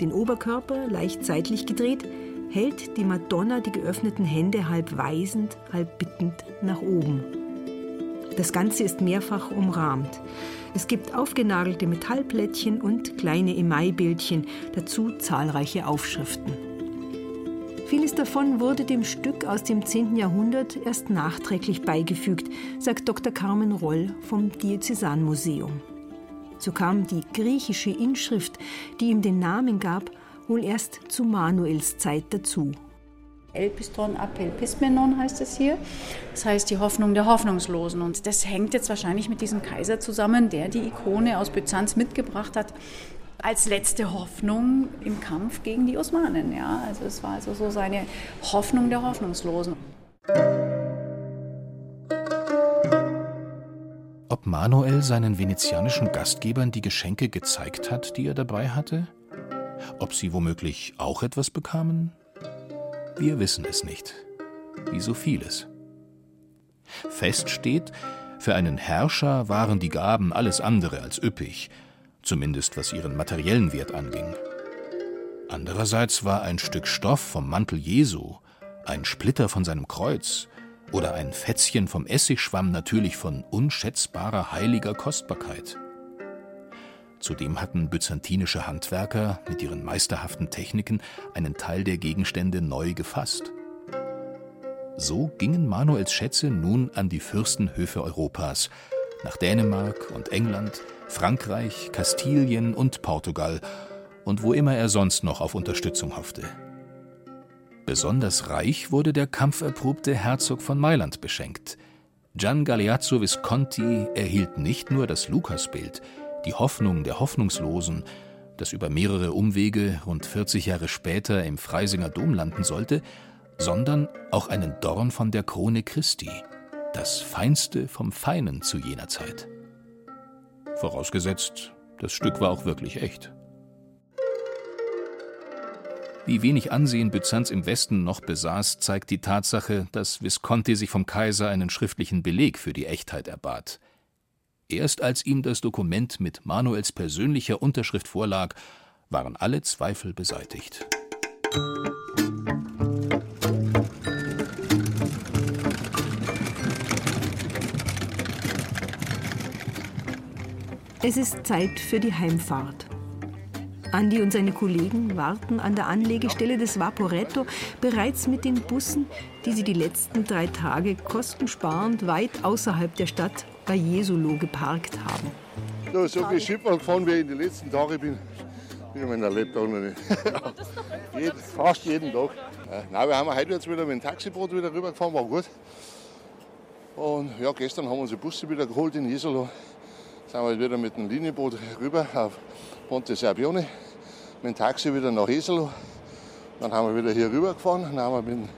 Den 0.00 0.12
Oberkörper 0.12 0.88
leicht 0.88 1.24
seitlich 1.24 1.66
gedreht, 1.66 2.06
hält 2.50 2.96
die 2.96 3.04
Madonna 3.04 3.60
die 3.60 3.72
geöffneten 3.72 4.24
Hände 4.24 4.68
halb 4.68 4.96
weisend, 4.96 5.56
halb 5.72 5.98
bittend 5.98 6.44
nach 6.62 6.80
oben. 6.80 7.22
Das 8.36 8.52
Ganze 8.52 8.84
ist 8.84 9.00
mehrfach 9.00 9.50
umrahmt. 9.50 10.20
Es 10.74 10.86
gibt 10.86 11.14
aufgenagelte 11.14 11.86
Metallplättchen 11.86 12.80
und 12.80 13.18
kleine 13.18 13.56
Emailbildchen, 13.56 14.46
dazu 14.74 15.16
zahlreiche 15.18 15.86
Aufschriften. 15.86 16.52
Vieles 17.88 18.14
davon 18.14 18.60
wurde 18.60 18.84
dem 18.84 19.02
Stück 19.02 19.44
aus 19.44 19.64
dem 19.64 19.84
10. 19.84 20.16
Jahrhundert 20.16 20.76
erst 20.86 21.10
nachträglich 21.10 21.82
beigefügt, 21.82 22.48
sagt 22.78 23.08
Dr. 23.08 23.32
Carmen 23.32 23.72
Roll 23.72 24.14
vom 24.22 24.50
Diözesanmuseum. 24.50 25.82
So 26.60 26.72
kam 26.72 27.06
die 27.06 27.22
griechische 27.32 27.90
Inschrift, 27.90 28.58
die 29.00 29.06
ihm 29.06 29.22
den 29.22 29.38
Namen 29.38 29.80
gab, 29.80 30.10
wohl 30.46 30.62
erst 30.64 31.00
zu 31.08 31.24
Manuels 31.24 31.98
Zeit 31.98 32.24
dazu. 32.30 32.72
Elpiston 33.52 34.16
Apelpismenon 34.16 35.18
heißt 35.18 35.40
es 35.40 35.56
hier. 35.56 35.76
Das 36.32 36.44
heißt 36.44 36.70
die 36.70 36.78
Hoffnung 36.78 37.14
der 37.14 37.26
Hoffnungslosen. 37.26 38.02
Und 38.02 38.26
das 38.26 38.46
hängt 38.46 38.74
jetzt 38.74 38.88
wahrscheinlich 38.88 39.28
mit 39.28 39.40
diesem 39.40 39.62
Kaiser 39.62 39.98
zusammen, 39.98 40.50
der 40.50 40.68
die 40.68 40.86
Ikone 40.86 41.38
aus 41.38 41.50
Byzanz 41.50 41.96
mitgebracht 41.96 42.56
hat 42.56 42.72
als 43.42 43.66
letzte 43.66 44.12
Hoffnung 44.12 44.88
im 45.02 45.18
Kampf 45.18 45.62
gegen 45.62 45.86
die 45.86 45.96
Osmanen. 45.96 46.54
Ja? 46.54 46.84
Also 46.86 47.06
es 47.06 47.22
war 47.22 47.34
also 47.34 47.54
so 47.54 47.70
seine 47.70 48.04
Hoffnung 48.52 48.90
der 48.90 49.02
Hoffnungslosen. 49.02 49.74
Ob 54.40 54.46
Manuel 54.46 55.02
seinen 55.02 55.38
venezianischen 55.38 56.12
Gastgebern 56.12 56.70
die 56.70 56.80
Geschenke 56.80 57.28
gezeigt 57.28 57.90
hat, 57.90 58.16
die 58.16 58.26
er 58.26 58.32
dabei 58.32 58.70
hatte? 58.70 59.06
Ob 59.98 60.14
sie 60.14 60.32
womöglich 60.32 60.94
auch 60.96 61.22
etwas 61.22 61.50
bekamen? 61.50 62.10
Wir 63.18 63.38
wissen 63.38 63.66
es 63.68 63.84
nicht. 63.84 64.14
Wie 64.90 65.00
so 65.00 65.12
vieles. 65.12 65.66
Fest 67.10 67.50
steht, 67.50 67.92
für 68.38 68.54
einen 68.54 68.78
Herrscher 68.78 69.50
waren 69.50 69.78
die 69.78 69.90
Gaben 69.90 70.32
alles 70.32 70.62
andere 70.62 71.02
als 71.02 71.22
üppig, 71.22 71.68
zumindest 72.22 72.78
was 72.78 72.94
ihren 72.94 73.18
materiellen 73.18 73.74
Wert 73.74 73.92
anging. 73.92 74.34
Andererseits 75.50 76.24
war 76.24 76.40
ein 76.40 76.58
Stück 76.58 76.86
Stoff 76.86 77.20
vom 77.20 77.46
Mantel 77.46 77.78
Jesu, 77.78 78.36
ein 78.86 79.04
Splitter 79.04 79.50
von 79.50 79.66
seinem 79.66 79.86
Kreuz 79.86 80.48
oder 80.92 81.14
ein 81.14 81.32
Fätzchen 81.32 81.88
vom 81.88 82.06
Essigschwamm 82.06 82.70
natürlich 82.70 83.16
von 83.16 83.44
unschätzbarer 83.50 84.52
heiliger 84.52 84.94
Kostbarkeit. 84.94 85.76
Zudem 87.20 87.60
hatten 87.60 87.90
byzantinische 87.90 88.66
Handwerker 88.66 89.40
mit 89.48 89.62
ihren 89.62 89.84
meisterhaften 89.84 90.50
Techniken 90.50 91.02
einen 91.34 91.54
Teil 91.54 91.84
der 91.84 91.98
Gegenstände 91.98 92.62
neu 92.62 92.94
gefasst. 92.94 93.52
So 94.96 95.30
gingen 95.38 95.66
Manuels 95.66 96.12
Schätze 96.12 96.48
nun 96.48 96.90
an 96.94 97.08
die 97.08 97.20
Fürstenhöfe 97.20 98.02
Europas, 98.02 98.70
nach 99.24 99.36
Dänemark 99.36 100.10
und 100.14 100.32
England, 100.32 100.80
Frankreich, 101.08 101.90
Kastilien 101.92 102.74
und 102.74 103.02
Portugal 103.02 103.60
und 104.24 104.42
wo 104.42 104.52
immer 104.52 104.74
er 104.74 104.88
sonst 104.88 105.24
noch 105.24 105.40
auf 105.40 105.54
Unterstützung 105.54 106.16
hoffte. 106.16 106.42
Besonders 107.90 108.48
reich 108.48 108.92
wurde 108.92 109.12
der 109.12 109.26
kampferprobte 109.26 110.14
Herzog 110.14 110.62
von 110.62 110.78
Mailand 110.78 111.20
beschenkt. 111.20 111.76
Gian 112.36 112.64
Galeazzo 112.64 113.20
Visconti 113.20 114.06
erhielt 114.14 114.58
nicht 114.58 114.92
nur 114.92 115.08
das 115.08 115.28
Lukasbild, 115.28 116.00
die 116.44 116.54
Hoffnung 116.54 117.02
der 117.02 117.18
Hoffnungslosen, 117.18 118.04
das 118.58 118.72
über 118.72 118.90
mehrere 118.90 119.32
Umwege 119.32 120.00
rund 120.06 120.24
40 120.24 120.66
Jahre 120.66 120.86
später 120.86 121.42
im 121.42 121.58
Freisinger 121.58 122.10
Dom 122.10 122.32
landen 122.32 122.62
sollte, 122.62 123.02
sondern 123.58 124.06
auch 124.30 124.46
einen 124.46 124.76
Dorn 124.80 125.10
von 125.10 125.32
der 125.32 125.42
Krone 125.42 125.82
Christi, 125.82 126.30
das 126.92 127.20
Feinste 127.20 127.88
vom 127.88 128.12
Feinen 128.12 128.62
zu 128.62 128.78
jener 128.78 129.08
Zeit. 129.08 129.48
Vorausgesetzt, 130.76 131.72
das 131.98 132.12
Stück 132.12 132.40
war 132.40 132.50
auch 132.50 132.64
wirklich 132.64 133.02
echt. 133.02 133.32
Wie 136.26 136.42
wenig 136.42 136.70
Ansehen 136.70 137.10
Byzanz 137.10 137.50
im 137.50 137.66
Westen 137.66 138.04
noch 138.04 138.20
besaß, 138.20 138.78
zeigt 138.78 139.10
die 139.10 139.20
Tatsache, 139.20 139.86
dass 139.92 140.22
Visconti 140.22 140.76
sich 140.76 140.90
vom 140.90 141.06
Kaiser 141.06 141.48
einen 141.48 141.70
schriftlichen 141.70 142.22
Beleg 142.22 142.58
für 142.58 142.72
die 142.72 142.86
Echtheit 142.86 143.26
erbat. 143.26 143.80
Erst 144.68 145.02
als 145.02 145.26
ihm 145.26 145.42
das 145.42 145.60
Dokument 145.60 146.20
mit 146.20 146.46
Manuels 146.46 146.92
persönlicher 146.92 147.60
Unterschrift 147.60 148.06
vorlag, 148.06 148.54
waren 149.08 149.34
alle 149.36 149.62
Zweifel 149.62 150.12
beseitigt. 150.12 150.86
Es 161.02 161.16
ist 161.16 161.44
Zeit 161.44 161.80
für 161.80 161.98
die 161.98 162.12
Heimfahrt. 162.12 162.86
Andi 163.92 164.22
und 164.22 164.32
seine 164.32 164.52
Kollegen 164.52 165.16
warten 165.16 165.58
an 165.58 165.74
der 165.74 165.88
Anlegestelle 165.88 166.56
des 166.56 166.78
Vaporetto 166.78 167.44
bereits 167.80 168.28
mit 168.28 168.44
den 168.44 168.60
Bussen, 168.60 169.06
die 169.44 169.52
sie 169.52 169.64
die 169.64 169.72
letzten 169.72 170.24
drei 170.24 170.46
Tage 170.46 170.94
kostensparend 170.94 172.06
weit 172.06 172.30
außerhalb 172.44 172.94
der 172.94 173.06
Stadt 173.06 173.44
bei 173.66 173.74
Jesolo 173.74 174.36
geparkt 174.36 174.96
haben. 175.04 175.32
Ja, 175.92 176.06
so 176.06 176.24
viel 176.26 176.40
Schiffer 176.40 176.78
gefahren 176.78 177.04
wie 177.04 177.12
ich 177.12 177.20
in 177.20 177.28
den 177.28 177.38
letzten 177.38 177.68
Tagen 177.68 177.98
bin, 177.98 178.18
ich 178.94 179.02
meiner 179.02 179.28
Lebtag 179.28 179.68
noch 179.68 179.80
nicht. 179.80 179.96
Jeden, 181.18 181.38
fast 181.38 181.84
jeden 181.84 182.12
Tag. 182.12 182.30
Ja, 182.70 182.82
nein, 182.90 183.08
wir 183.08 183.16
haben 183.16 183.34
heute 183.34 183.52
jetzt 183.52 183.68
wieder 183.68 183.84
mit 183.84 183.94
dem 183.94 184.00
Taxiboot 184.00 184.52
wieder 184.52 184.72
rübergefahren, 184.72 185.12
war 185.12 185.24
gut. 185.24 185.44
Und 186.94 187.30
ja, 187.40 187.50
gestern 187.52 187.86
haben 187.86 187.96
wir 187.96 188.02
unsere 188.02 188.20
Busse 188.20 188.48
wieder 188.48 188.66
geholt 188.66 188.94
in 188.94 189.08
Jesolo. 189.08 189.48
Sind 190.28 190.40
wir 190.40 190.58
wieder 190.58 190.78
mit 190.78 190.96
dem 190.96 191.08
Linienboot 191.08 191.58
rüber 191.80 192.06
auf 192.14 192.38
Ponte 192.90 193.14
Serbione, 193.14 193.68
mit 194.42 194.52
dem 194.52 194.54
Taxi 194.56 194.92
wieder 194.92 195.12
nach 195.12 195.28
Jesolo. 195.28 195.70
Dann 196.58 196.72
haben 196.72 196.88
wir 196.88 197.00
wieder 197.00 197.14
hier 197.14 197.30
rübergefahren. 197.30 197.82
Dann 197.82 198.00
haben 198.00 198.26
wir 198.26 198.34
mit, 198.34 198.48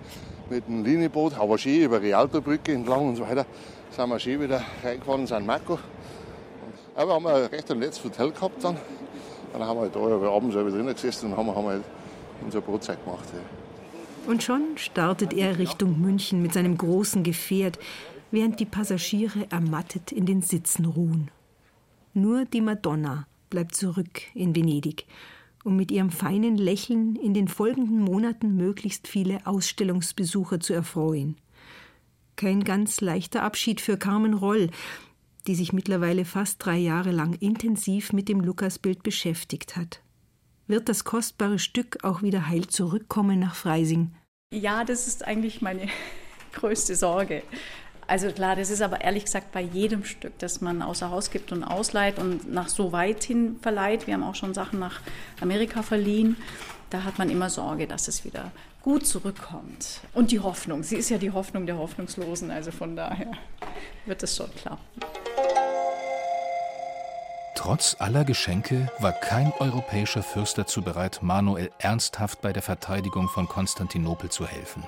mit 0.49 0.67
dem 0.67 0.83
Linienboot, 0.83 1.35
aber 1.39 1.59
schön 1.59 1.83
über 1.83 2.01
die 2.01 2.07
Rialto-Brücke 2.07 2.73
entlang 2.73 3.11
und 3.11 3.17
so 3.17 3.29
weiter, 3.29 3.45
sind 3.91 4.09
wir 4.09 4.19
schön 4.19 4.41
wieder 4.41 4.65
reingefahren 4.83 5.21
in 5.21 5.27
San 5.27 5.45
Marco. 5.45 5.79
Aber 6.95 7.13
haben 7.13 7.25
wir 7.25 7.53
recht 7.53 7.71
ein 7.71 7.81
nettes 7.81 8.03
Hotel 8.03 8.31
gehabt 8.31 8.65
dann. 8.65 8.79
Dann 9.53 9.65
haben 9.65 9.77
wir 9.77 9.83
halt 9.83 9.95
da 9.95 10.31
abends 10.31 10.55
drinnen 10.55 10.95
gesessen 10.95 11.31
und 11.31 11.37
haben, 11.37 11.55
haben 11.55 11.67
halt 11.67 11.85
unsere 12.43 12.63
Brotzeit 12.63 13.05
gemacht. 13.05 13.29
Ja. 13.35 14.31
Und 14.31 14.43
schon 14.43 14.63
startet 14.77 15.35
er 15.35 15.59
Richtung 15.59 16.01
München 16.01 16.41
mit 16.41 16.55
seinem 16.55 16.79
großen 16.79 17.23
Gefährt, 17.23 17.79
während 18.31 18.61
die 18.61 18.65
Passagiere 18.65 19.47
ermattet 19.51 20.11
in 20.11 20.25
den 20.25 20.41
Sitzen 20.41 20.87
ruhen. 20.87 21.31
Nur 22.15 22.47
die 22.47 22.63
Madonna 22.63 23.27
bleibt 23.53 23.75
zurück 23.75 24.23
in 24.35 24.57
Venedig, 24.57 25.07
um 25.63 25.77
mit 25.77 25.91
ihrem 25.91 26.11
feinen 26.11 26.57
Lächeln 26.57 27.17
in 27.17 27.35
den 27.35 27.49
folgenden 27.49 28.01
Monaten 28.01 28.57
möglichst 28.57 29.07
viele 29.07 29.47
Ausstellungsbesucher 29.47 30.59
zu 30.59 30.73
erfreuen. 30.73 31.37
Kein 32.35 32.65
ganz 32.65 33.03
leichter 33.03 33.43
Abschied 33.43 33.83
für 33.83 33.99
Carmen 33.99 34.33
Roll, 34.33 34.71
die 35.47 35.55
sich 35.55 35.75
mittlerweile 35.75 36.25
fast 36.25 36.65
drei 36.65 36.79
Jahre 36.79 37.11
lang 37.11 37.35
intensiv 37.35 38.15
mit 38.15 38.31
dem 38.31 38.41
Lukasbild 38.41 39.03
beschäftigt 39.03 39.77
hat. 39.77 40.01
Wird 40.67 40.89
das 40.89 41.05
kostbare 41.05 41.59
Stück 41.59 42.03
auch 42.05 42.23
wieder 42.23 42.49
heil 42.49 42.69
zurückkommen 42.69 43.39
nach 43.39 43.55
Freising? 43.55 44.15
Ja, 44.51 44.83
das 44.85 45.07
ist 45.07 45.27
eigentlich 45.27 45.61
meine 45.61 45.89
größte 46.53 46.97
Sorge. 46.97 47.43
Also 48.07 48.31
klar, 48.31 48.57
das 48.57 48.71
ist 48.71 48.83
aber 48.83 49.01
ehrlich 49.01 49.25
gesagt 49.25 49.53
bei 49.53 49.61
jedem 49.61 50.05
Stück, 50.05 50.39
das 50.39 50.61
man 50.61 50.83
außer 50.83 51.11
Haus 51.11 51.31
gibt 51.31 51.53
und 51.53 51.65
ausleiht 51.65 52.19
und 52.19 52.53
nach 52.53 52.69
so 52.69 52.93
weit 52.93 53.23
hin 53.25 53.57
verleiht. 53.63 54.07
Wir 54.07 54.15
haben 54.15 54.25
auch 54.25 54.35
schon 54.35 54.55
Sachen 54.55 54.79
nach 54.79 55.01
Amerika 55.41 55.83
verliehen. 55.83 56.37
Da 56.91 57.05
hat 57.05 57.19
man 57.19 57.31
immer 57.31 57.49
Sorge, 57.49 57.87
dass 57.87 58.09
es 58.09 58.25
wieder 58.25 58.51
gut 58.83 59.07
zurückkommt. 59.07 60.01
Und 60.13 60.31
die 60.31 60.41
Hoffnung. 60.41 60.83
Sie 60.83 60.97
ist 60.97 61.09
ja 61.09 61.19
die 61.19 61.31
Hoffnung 61.31 61.67
der 61.67 61.79
Hoffnungslosen. 61.79 62.51
Also 62.51 62.71
von 62.71 62.97
daher 62.97 63.33
wird 64.05 64.23
es 64.23 64.37
schon 64.37 64.53
klappen. 64.57 65.01
Trotz 67.55 67.97
aller 68.01 68.25
Geschenke 68.25 68.91
war 68.99 69.13
kein 69.13 69.53
europäischer 69.61 70.25
Fürst 70.25 70.59
dazu 70.59 70.83
bereit, 70.83 71.21
Manuel 71.23 71.71
ernsthaft 71.79 72.41
bei 72.43 72.53
der 72.53 72.63
Verteidigung 72.63 73.29
von 73.29 73.47
Konstantinopel 73.47 74.31
zu 74.31 74.47
helfen. 74.47 74.83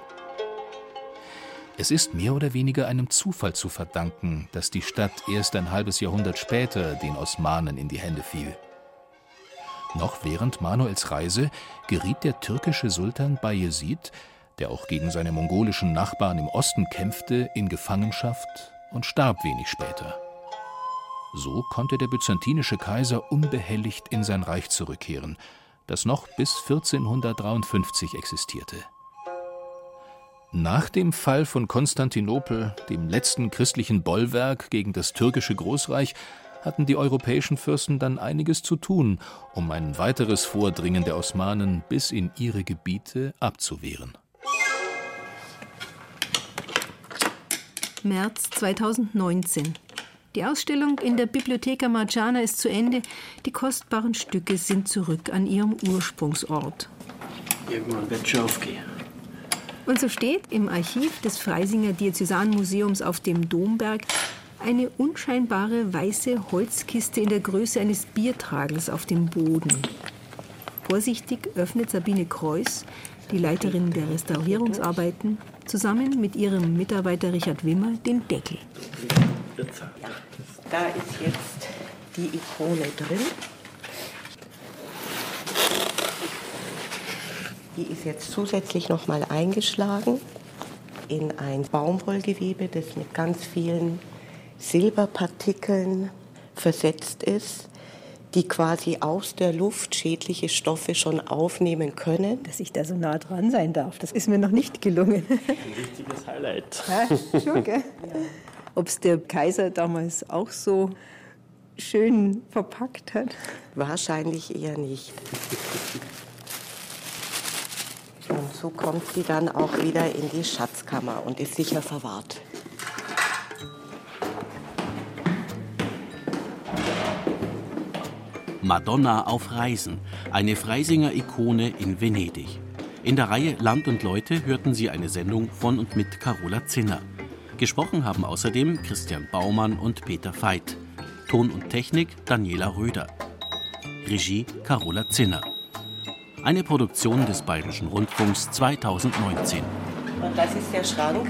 Es 1.76 1.90
ist 1.90 2.14
mehr 2.14 2.34
oder 2.34 2.54
weniger 2.54 2.86
einem 2.86 3.10
Zufall 3.10 3.52
zu 3.54 3.68
verdanken, 3.68 4.48
dass 4.52 4.70
die 4.70 4.82
Stadt 4.82 5.24
erst 5.28 5.56
ein 5.56 5.72
halbes 5.72 5.98
Jahrhundert 5.98 6.38
später 6.38 6.94
den 6.94 7.16
Osmanen 7.16 7.78
in 7.78 7.88
die 7.88 7.98
Hände 7.98 8.22
fiel. 8.22 8.56
Noch 9.94 10.24
während 10.24 10.60
Manuels 10.60 11.10
Reise 11.10 11.50
geriet 11.88 12.22
der 12.22 12.38
türkische 12.38 12.90
Sultan 12.90 13.38
Bayezid, 13.42 14.12
der 14.60 14.70
auch 14.70 14.86
gegen 14.86 15.10
seine 15.10 15.32
mongolischen 15.32 15.92
Nachbarn 15.92 16.38
im 16.38 16.46
Osten 16.48 16.86
kämpfte, 16.90 17.50
in 17.56 17.68
Gefangenschaft 17.68 18.72
und 18.92 19.04
starb 19.04 19.42
wenig 19.42 19.66
später. 19.68 20.20
So 21.34 21.64
konnte 21.70 21.98
der 21.98 22.06
byzantinische 22.06 22.76
Kaiser 22.76 23.32
unbehelligt 23.32 24.08
in 24.08 24.22
sein 24.22 24.44
Reich 24.44 24.70
zurückkehren, 24.70 25.36
das 25.88 26.04
noch 26.04 26.28
bis 26.36 26.56
1453 26.68 28.14
existierte. 28.14 28.76
Nach 30.56 30.88
dem 30.88 31.12
Fall 31.12 31.46
von 31.46 31.66
Konstantinopel, 31.66 32.76
dem 32.88 33.08
letzten 33.08 33.50
christlichen 33.50 34.04
Bollwerk 34.04 34.70
gegen 34.70 34.92
das 34.92 35.12
türkische 35.12 35.56
Großreich, 35.56 36.14
hatten 36.62 36.86
die 36.86 36.94
europäischen 36.94 37.56
Fürsten 37.56 37.98
dann 37.98 38.20
einiges 38.20 38.62
zu 38.62 38.76
tun, 38.76 39.18
um 39.54 39.68
ein 39.72 39.98
weiteres 39.98 40.44
Vordringen 40.44 41.02
der 41.02 41.16
Osmanen 41.16 41.82
bis 41.88 42.12
in 42.12 42.30
ihre 42.38 42.62
Gebiete 42.62 43.34
abzuwehren. 43.40 44.16
März 48.04 48.50
2019. 48.50 49.74
Die 50.36 50.44
Ausstellung 50.44 51.00
in 51.00 51.16
der 51.16 51.26
Bibliotheca 51.26 51.88
Marciana 51.88 52.42
ist 52.42 52.58
zu 52.58 52.68
Ende. 52.68 53.02
Die 53.44 53.50
kostbaren 53.50 54.14
Stücke 54.14 54.56
sind 54.56 54.86
zurück 54.86 55.32
an 55.32 55.48
ihrem 55.48 55.74
Ursprungsort. 55.88 56.88
Irgendwann 57.68 58.08
wird 58.08 58.28
schon 58.28 58.42
aufgehen. 58.42 58.93
Und 59.86 60.00
so 60.00 60.08
steht 60.08 60.42
im 60.50 60.68
Archiv 60.68 61.20
des 61.20 61.38
Freisinger 61.38 61.92
Diözesanmuseums 61.92 63.02
auf 63.02 63.20
dem 63.20 63.48
Domberg 63.48 64.02
eine 64.64 64.90
unscheinbare 64.96 65.92
weiße 65.92 66.50
Holzkiste 66.50 67.20
in 67.20 67.28
der 67.28 67.40
Größe 67.40 67.80
eines 67.80 68.06
Biertragels 68.06 68.88
auf 68.88 69.04
dem 69.04 69.26
Boden. 69.26 69.76
Vorsichtig 70.88 71.50
öffnet 71.54 71.90
Sabine 71.90 72.24
Kreuz, 72.24 72.84
die 73.30 73.38
Leiterin 73.38 73.90
der 73.90 74.08
Restaurierungsarbeiten, 74.10 75.38
zusammen 75.66 76.20
mit 76.20 76.36
ihrem 76.36 76.76
Mitarbeiter 76.76 77.32
Richard 77.32 77.64
Wimmer 77.64 77.92
den 78.06 78.26
Deckel. 78.28 78.58
Da 80.70 80.86
ist 80.88 81.20
jetzt 81.24 81.68
die 82.16 82.36
Ikone 82.36 82.88
drin. 82.96 83.53
Die 87.76 87.82
ist 87.82 88.04
jetzt 88.04 88.30
zusätzlich 88.30 88.88
noch 88.88 89.08
mal 89.08 89.24
eingeschlagen 89.28 90.20
in 91.08 91.38
ein 91.38 91.62
Baumwollgewebe, 91.62 92.68
das 92.68 92.96
mit 92.96 93.12
ganz 93.12 93.44
vielen 93.44 93.98
Silberpartikeln 94.58 96.10
versetzt 96.54 97.22
ist, 97.22 97.68
die 98.34 98.48
quasi 98.48 98.98
aus 99.00 99.34
der 99.34 99.52
Luft 99.52 99.94
schädliche 99.94 100.48
Stoffe 100.48 100.94
schon 100.94 101.20
aufnehmen 101.20 101.94
können. 101.94 102.42
Dass 102.44 102.60
ich 102.60 102.72
da 102.72 102.84
so 102.84 102.94
nah 102.94 103.18
dran 103.18 103.50
sein 103.50 103.72
darf, 103.72 103.98
das 103.98 104.12
ist 104.12 104.28
mir 104.28 104.38
noch 104.38 104.50
nicht 104.50 104.80
gelungen. 104.80 105.26
Ein 105.28 105.72
richtiges 105.76 106.26
Highlight. 106.26 106.82
Ja, 106.88 107.40
schon, 107.40 107.64
gell? 107.64 107.82
Ja 108.06 108.20
ob 108.74 108.88
es 108.88 109.00
der 109.00 109.18
Kaiser 109.18 109.70
damals 109.70 110.28
auch 110.28 110.50
so 110.50 110.90
schön 111.78 112.42
verpackt 112.50 113.14
hat? 113.14 113.34
Wahrscheinlich 113.74 114.54
eher 114.54 114.78
nicht. 114.78 115.12
Und 118.28 118.54
so 118.54 118.70
kommt 118.70 119.06
sie 119.12 119.22
dann 119.22 119.48
auch 119.48 119.76
wieder 119.78 120.14
in 120.14 120.30
die 120.30 120.44
Schatzkammer 120.44 121.22
und 121.26 121.40
ist 121.40 121.54
sicher 121.54 121.82
verwahrt. 121.82 122.40
Madonna 128.62 129.26
auf 129.26 129.52
Reisen, 129.52 130.00
eine 130.30 130.56
Freisinger 130.56 131.12
Ikone 131.12 131.68
in 131.78 132.00
Venedig. 132.00 132.60
In 133.02 133.16
der 133.16 133.28
Reihe 133.28 133.56
Land 133.60 133.86
und 133.88 134.02
Leute 134.02 134.46
hörten 134.46 134.72
Sie 134.72 134.88
eine 134.88 135.10
Sendung 135.10 135.50
von 135.50 135.78
und 135.78 135.94
mit 135.94 136.18
Carola 136.18 136.64
Zinner. 136.66 137.02
Gesprochen 137.58 138.06
haben 138.06 138.24
außerdem 138.24 138.82
Christian 138.82 139.28
Baumann 139.30 139.78
und 139.78 140.06
Peter 140.06 140.32
Veit. 140.40 140.78
Ton 141.28 141.50
und 141.50 141.68
Technik 141.68 142.08
Daniela 142.24 142.74
Röder. 142.74 143.06
Regie 144.08 144.46
Carola 144.62 145.08
Zinner. 145.10 145.53
Eine 146.44 146.62
Produktion 146.62 147.24
des 147.24 147.40
Bayerischen 147.40 147.88
Rundfunks 147.88 148.50
2019. 148.50 149.62
Und 150.20 150.36
das 150.36 150.54
ist 150.54 150.70
der 150.74 150.84
Schrank 150.84 151.26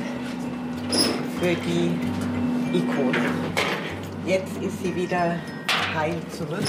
für 1.38 1.54
die 1.54 2.76
Ikone. 2.76 3.24
Jetzt 4.26 4.56
ist 4.60 4.82
sie 4.82 4.92
wieder 4.92 5.36
heil 5.94 6.16
zurück. 6.36 6.64